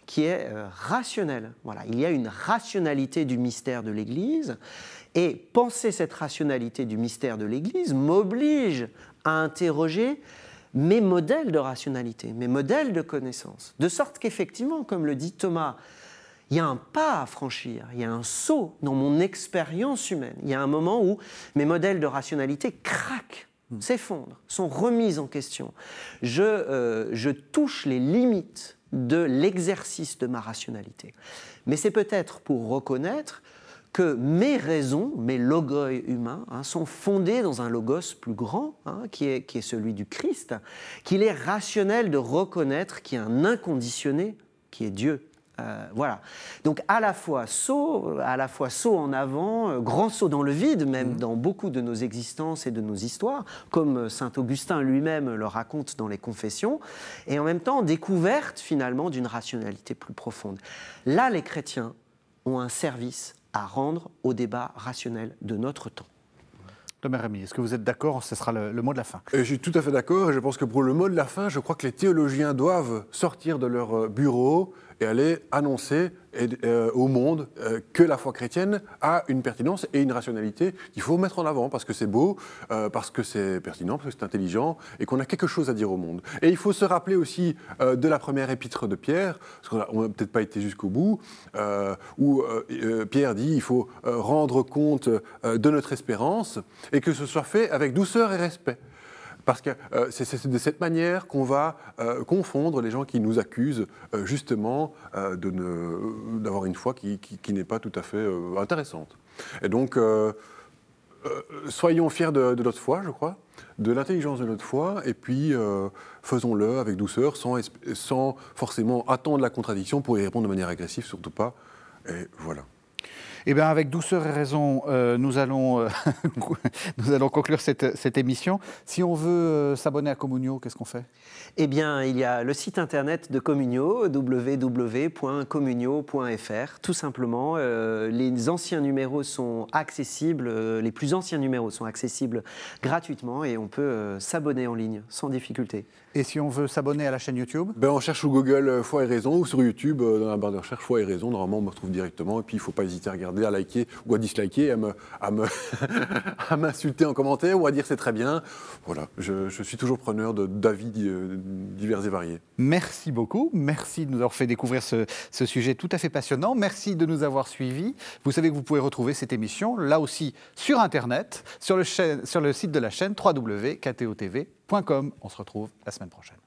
qui 0.06 0.24
est 0.24 0.48
euh, 0.50 0.66
rationnel. 0.72 1.52
Voilà, 1.64 1.82
il 1.86 1.98
y 1.98 2.04
a 2.04 2.10
une 2.10 2.28
rationalité 2.28 3.24
du 3.24 3.38
mystère 3.38 3.82
de 3.82 3.90
l'Église 3.90 4.58
et 5.14 5.34
penser 5.52 5.90
cette 5.90 6.12
rationalité 6.12 6.84
du 6.84 6.96
mystère 6.96 7.38
de 7.38 7.44
l'Église 7.44 7.94
m'oblige 7.94 8.88
à 9.24 9.30
interroger 9.30 10.20
mes 10.74 11.00
modèles 11.00 11.52
de 11.52 11.58
rationalité, 11.58 12.32
mes 12.32 12.48
modèles 12.48 12.92
de 12.92 13.02
connaissance. 13.02 13.74
De 13.78 13.88
sorte 13.88 14.18
qu'effectivement, 14.18 14.84
comme 14.84 15.06
le 15.06 15.16
dit 15.16 15.32
Thomas, 15.32 15.76
il 16.50 16.56
y 16.56 16.60
a 16.60 16.66
un 16.66 16.76
pas 16.76 17.22
à 17.22 17.26
franchir, 17.26 17.86
il 17.92 18.00
y 18.00 18.04
a 18.04 18.12
un 18.12 18.22
saut 18.22 18.76
dans 18.82 18.94
mon 18.94 19.20
expérience 19.20 20.10
humaine. 20.10 20.36
Il 20.42 20.48
y 20.48 20.54
a 20.54 20.60
un 20.60 20.66
moment 20.66 21.02
où 21.02 21.18
mes 21.54 21.64
modèles 21.64 22.00
de 22.00 22.06
rationalité 22.06 22.72
craquent, 22.72 23.48
hmm. 23.70 23.80
s'effondrent, 23.80 24.40
sont 24.48 24.68
remis 24.68 25.18
en 25.18 25.26
question. 25.26 25.72
Je, 26.22 26.42
euh, 26.42 27.08
je 27.12 27.30
touche 27.30 27.86
les 27.86 28.00
limites 28.00 28.78
de 28.92 29.22
l'exercice 29.22 30.18
de 30.18 30.26
ma 30.26 30.40
rationalité. 30.40 31.14
Mais 31.66 31.76
c'est 31.76 31.92
peut-être 31.92 32.40
pour 32.40 32.68
reconnaître 32.68 33.42
que 33.92 34.14
mes 34.14 34.56
raisons, 34.56 35.12
mes 35.16 35.38
logoi 35.38 35.92
humains, 35.92 36.44
hein, 36.50 36.62
sont 36.62 36.86
fondés 36.86 37.42
dans 37.42 37.60
un 37.62 37.68
logos 37.68 38.14
plus 38.20 38.34
grand, 38.34 38.74
hein, 38.86 39.02
qui, 39.10 39.26
est, 39.26 39.42
qui 39.42 39.58
est 39.58 39.62
celui 39.62 39.94
du 39.94 40.06
Christ, 40.06 40.54
qu'il 41.04 41.22
est 41.22 41.32
rationnel 41.32 42.10
de 42.10 42.18
reconnaître 42.18 43.02
qu'il 43.02 43.18
y 43.18 43.20
a 43.20 43.24
un 43.24 43.44
inconditionné 43.44 44.36
qui 44.70 44.84
est 44.84 44.90
Dieu. 44.90 45.26
Euh, 45.60 45.86
voilà. 45.94 46.20
Donc 46.64 46.82
à 46.88 47.00
la 47.00 47.12
fois 47.12 47.46
saut, 47.46 48.18
à 48.22 48.36
la 48.36 48.48
fois 48.48 48.70
saut 48.70 48.96
en 48.96 49.12
avant, 49.12 49.70
euh, 49.70 49.80
grand 49.80 50.08
saut 50.08 50.28
dans 50.28 50.42
le 50.42 50.52
vide, 50.52 50.86
même 50.86 51.14
mmh. 51.14 51.18
dans 51.18 51.36
beaucoup 51.36 51.70
de 51.70 51.80
nos 51.80 51.94
existences 51.94 52.66
et 52.66 52.70
de 52.70 52.80
nos 52.80 52.94
histoires, 52.94 53.44
comme 53.70 53.96
euh, 53.96 54.08
saint 54.08 54.32
Augustin 54.36 54.80
lui-même 54.80 55.34
le 55.34 55.46
raconte 55.46 55.96
dans 55.96 56.08
les 56.08 56.18
Confessions, 56.18 56.80
et 57.26 57.38
en 57.38 57.44
même 57.44 57.60
temps 57.60 57.82
découverte 57.82 58.58
finalement 58.58 59.10
d'une 59.10 59.26
rationalité 59.26 59.94
plus 59.94 60.14
profonde. 60.14 60.58
Là, 61.04 61.28
les 61.28 61.42
chrétiens 61.42 61.94
ont 62.46 62.58
un 62.58 62.68
service 62.68 63.34
à 63.52 63.66
rendre 63.66 64.10
au 64.22 64.34
débat 64.34 64.72
rationnel 64.76 65.36
de 65.42 65.56
notre 65.56 65.90
temps. 65.90 66.06
Thomas 67.00 67.18
Rémy, 67.18 67.42
est-ce 67.42 67.54
que 67.54 67.62
vous 67.62 67.72
êtes 67.72 67.82
d'accord? 67.82 68.22
Ce 68.22 68.34
sera 68.34 68.52
le, 68.52 68.82
mot 68.82 68.92
de 68.92 68.98
la 68.98 69.04
fin. 69.04 69.22
je 69.32 69.42
suis 69.42 69.58
tout 69.58 69.72
à 69.74 69.80
fait 69.80 69.90
d'accord 69.90 70.30
et 70.30 70.34
je 70.34 70.38
pense 70.38 70.58
que 70.58 70.66
pour 70.66 70.82
le 70.82 70.92
mot 70.92 71.08
de 71.08 71.14
la 71.14 71.24
fin, 71.24 71.48
je 71.48 71.58
crois 71.58 71.74
que 71.74 71.86
les 71.86 71.92
théologiens 71.92 72.52
doivent 72.52 73.04
sortir 73.10 73.58
de 73.58 73.66
leur 73.66 73.96
euh, 73.96 74.08
bureau 74.08 74.74
et 75.00 75.06
aller 75.06 75.38
annoncer 75.50 75.94
euh, 75.94 76.10
au 76.94 77.08
monde 77.08 77.48
euh, 77.58 77.80
que 77.92 78.02
la 78.02 78.16
foi 78.16 78.32
chrétienne 78.32 78.82
a 79.00 79.24
une 79.28 79.42
pertinence 79.42 79.86
et 79.92 80.00
une 80.00 80.12
rationalité 80.12 80.74
qu'il 80.92 81.02
faut 81.02 81.18
mettre 81.18 81.38
en 81.38 81.46
avant 81.46 81.68
parce 81.68 81.84
que 81.84 81.92
c'est 81.92 82.06
beau, 82.06 82.36
parce 82.68 83.10
que 83.10 83.22
c'est 83.22 83.60
pertinent, 83.60 83.98
parce 83.98 84.10
que 84.10 84.18
c'est 84.18 84.24
intelligent 84.24 84.78
et 84.98 85.06
qu'on 85.06 85.20
a 85.20 85.24
quelque 85.24 85.46
chose 85.46 85.70
à 85.70 85.74
dire 85.74 85.90
au 85.90 85.96
monde. 85.96 86.22
Et 86.42 86.48
il 86.48 86.56
faut 86.56 86.72
se 86.72 86.84
rappeler 86.84 87.16
aussi 87.16 87.56
de 87.80 88.08
la 88.08 88.18
première 88.18 88.50
épître 88.50 88.86
de 88.86 88.96
Pierre, 88.96 89.38
parce 89.38 89.68
qu'on 89.68 90.02
n'a 90.02 90.08
peut-être 90.08 90.32
pas 90.32 90.42
été 90.42 90.60
jusqu'au 90.60 90.88
bout, 90.88 91.20
où 92.18 92.42
Pierre 93.10 93.34
dit 93.34 93.52
il 93.54 93.62
faut 93.62 93.88
rendre 94.04 94.62
compte 94.62 95.08
de 95.08 95.70
notre 95.70 95.92
espérance 95.92 96.58
et 96.92 97.00
que 97.00 97.12
ce 97.12 97.26
soit 97.26 97.44
fait 97.44 97.70
avec 97.70 97.92
douceur 97.92 98.32
et 98.32 98.36
respect. 98.36 98.78
Parce 99.44 99.60
que 99.60 99.70
euh, 99.92 100.08
c'est 100.10 100.46
de 100.46 100.58
cette 100.58 100.80
manière 100.80 101.26
qu'on 101.26 101.44
va 101.44 101.76
euh, 101.98 102.24
confondre 102.24 102.80
les 102.80 102.90
gens 102.90 103.04
qui 103.04 103.20
nous 103.20 103.38
accusent 103.38 103.86
euh, 104.14 104.24
justement 104.26 104.92
d'avoir 105.14 106.64
une 106.66 106.74
foi 106.74 106.94
qui, 106.94 107.18
n'est 107.52 107.64
pas 107.64 107.78
tout 107.78 107.92
à 107.94 108.02
fait 108.02 108.26
intéressante. 108.56 109.16
Et 109.62 109.68
donc, 109.68 109.98
soyons 111.68 112.08
fiers 112.08 112.32
de, 112.32 112.54
notre 112.62 112.78
foi, 112.78 113.02
je 113.04 113.10
crois, 113.10 113.36
de 113.78 113.92
l'intelligence 113.92 114.38
de 114.38 114.46
notre 114.46 114.64
foi, 114.64 115.02
et 115.04 115.14
puis 115.14 115.52
faisons-le 116.22 116.78
avec 116.78 116.96
douceur, 116.96 117.36
sans, 117.36 117.58
sans 117.94 118.36
forcément 118.54 119.04
attendre 119.06 119.42
la 119.42 119.50
contradiction 119.50 120.00
pour 120.00 120.18
y 120.18 120.24
répondre 120.24 120.44
de 120.44 120.48
manière 120.48 120.68
agressive, 120.68 121.04
surtout 121.04 121.30
pas. 121.30 121.54
Et 122.08 122.28
voilà. 122.38 122.62
Eh 123.46 123.54
bien, 123.54 123.68
avec 123.68 123.88
douceur 123.88 124.26
et 124.26 124.32
raison, 124.32 124.82
euh, 124.86 125.16
nous, 125.16 125.38
allons, 125.38 125.80
euh, 125.80 125.88
nous 126.98 127.12
allons 127.12 127.30
conclure 127.30 127.60
cette, 127.60 127.96
cette, 127.96 128.18
émission. 128.18 128.60
Si 128.84 129.02
on 129.02 129.14
veut 129.14 129.30
euh, 129.30 129.76
s'abonner 129.76 130.10
à 130.10 130.14
Communio, 130.14 130.58
qu'est-ce 130.58 130.76
qu'on 130.76 130.84
fait? 130.84 131.04
Eh 131.56 131.66
bien, 131.66 132.04
il 132.04 132.18
y 132.18 132.24
a 132.24 132.44
le 132.44 132.52
site 132.52 132.76
internet 132.78 133.32
de 133.32 133.38
Communio, 133.38 134.06
www.communio.fr. 134.08 136.80
Tout 136.82 136.92
simplement, 136.92 137.56
les 137.56 138.48
anciens 138.48 138.80
numéros 138.80 139.22
sont 139.22 139.68
accessibles, 139.72 140.80
les 140.80 140.92
plus 140.92 141.14
anciens 141.14 141.38
numéros 141.38 141.70
sont 141.70 141.86
accessibles 141.86 142.42
gratuitement 142.82 143.44
et 143.44 143.56
on 143.56 143.68
peut 143.68 144.18
s'abonner 144.20 144.66
en 144.66 144.74
ligne 144.74 145.02
sans 145.08 145.28
difficulté. 145.28 145.86
Et 146.12 146.24
si 146.24 146.40
on 146.40 146.48
veut 146.48 146.66
s'abonner 146.66 147.06
à 147.06 147.12
la 147.12 147.18
chaîne 147.18 147.36
YouTube? 147.36 147.70
Ben, 147.76 147.88
On 147.88 148.00
cherche 148.00 148.18
sur 148.18 148.30
Google 148.30 148.82
Foi 148.82 149.04
et 149.04 149.06
Raison 149.06 149.38
ou 149.38 149.46
sur 149.46 149.62
YouTube, 149.62 149.98
dans 149.98 150.26
la 150.26 150.36
barre 150.36 150.50
de 150.50 150.58
recherche 150.58 150.82
Foi 150.82 151.00
et 151.00 151.04
Raison. 151.04 151.30
Normalement, 151.30 151.58
on 151.58 151.62
me 151.62 151.70
retrouve 151.70 151.92
directement. 151.92 152.40
Et 152.40 152.42
puis, 152.42 152.56
il 152.56 152.58
ne 152.58 152.64
faut 152.64 152.72
pas 152.72 152.82
hésiter 152.82 153.08
à 153.08 153.12
regarder 153.12 153.44
à 153.44 153.50
liker 153.52 153.86
ou 154.06 154.16
à 154.16 154.18
disliker, 154.18 154.74
à 155.20 156.56
m'insulter 156.56 157.04
en 157.04 157.14
commentaire 157.14 157.60
ou 157.60 157.66
à 157.68 157.70
dire 157.70 157.86
c'est 157.86 157.96
très 157.96 158.10
bien. 158.10 158.42
Voilà, 158.86 159.06
je, 159.18 159.48
suis 159.62 159.76
toujours 159.76 159.98
preneur 159.98 160.34
d'avis 160.34 160.90
euh, 160.98 161.36
divers 161.38 162.04
et 162.04 162.08
variés. 162.08 162.40
Merci 162.58 163.12
beaucoup. 163.12 163.50
Merci 163.52 164.04
de 164.04 164.10
nous 164.10 164.16
avoir 164.16 164.34
fait 164.34 164.48
découvrir 164.48 164.82
ce, 164.82 165.06
sujet 165.30 165.76
tout 165.76 165.88
à 165.92 165.98
fait 165.98 166.10
passionnant. 166.10 166.56
Merci 166.56 166.96
de 166.96 167.06
nous 167.06 167.22
avoir 167.22 167.46
suivis. 167.46 167.94
Vous 168.24 168.32
savez 168.32 168.50
que 168.50 168.54
vous 168.54 168.64
pouvez 168.64 168.80
retrouver 168.80 169.14
cette 169.14 169.32
émission 169.32 169.76
là 169.76 170.00
aussi 170.00 170.34
sur 170.56 170.80
Internet, 170.80 171.44
sur 171.60 171.76
le, 171.76 171.84
sur 171.84 172.40
le 172.40 172.52
site 172.52 172.72
de 172.72 172.80
la 172.80 172.90
chaîne 172.90 173.14
www.ktotv.com. 173.16 174.59
On 174.72 175.28
se 175.28 175.36
retrouve 175.36 175.70
la 175.84 175.92
semaine 175.92 176.10
prochaine. 176.10 176.38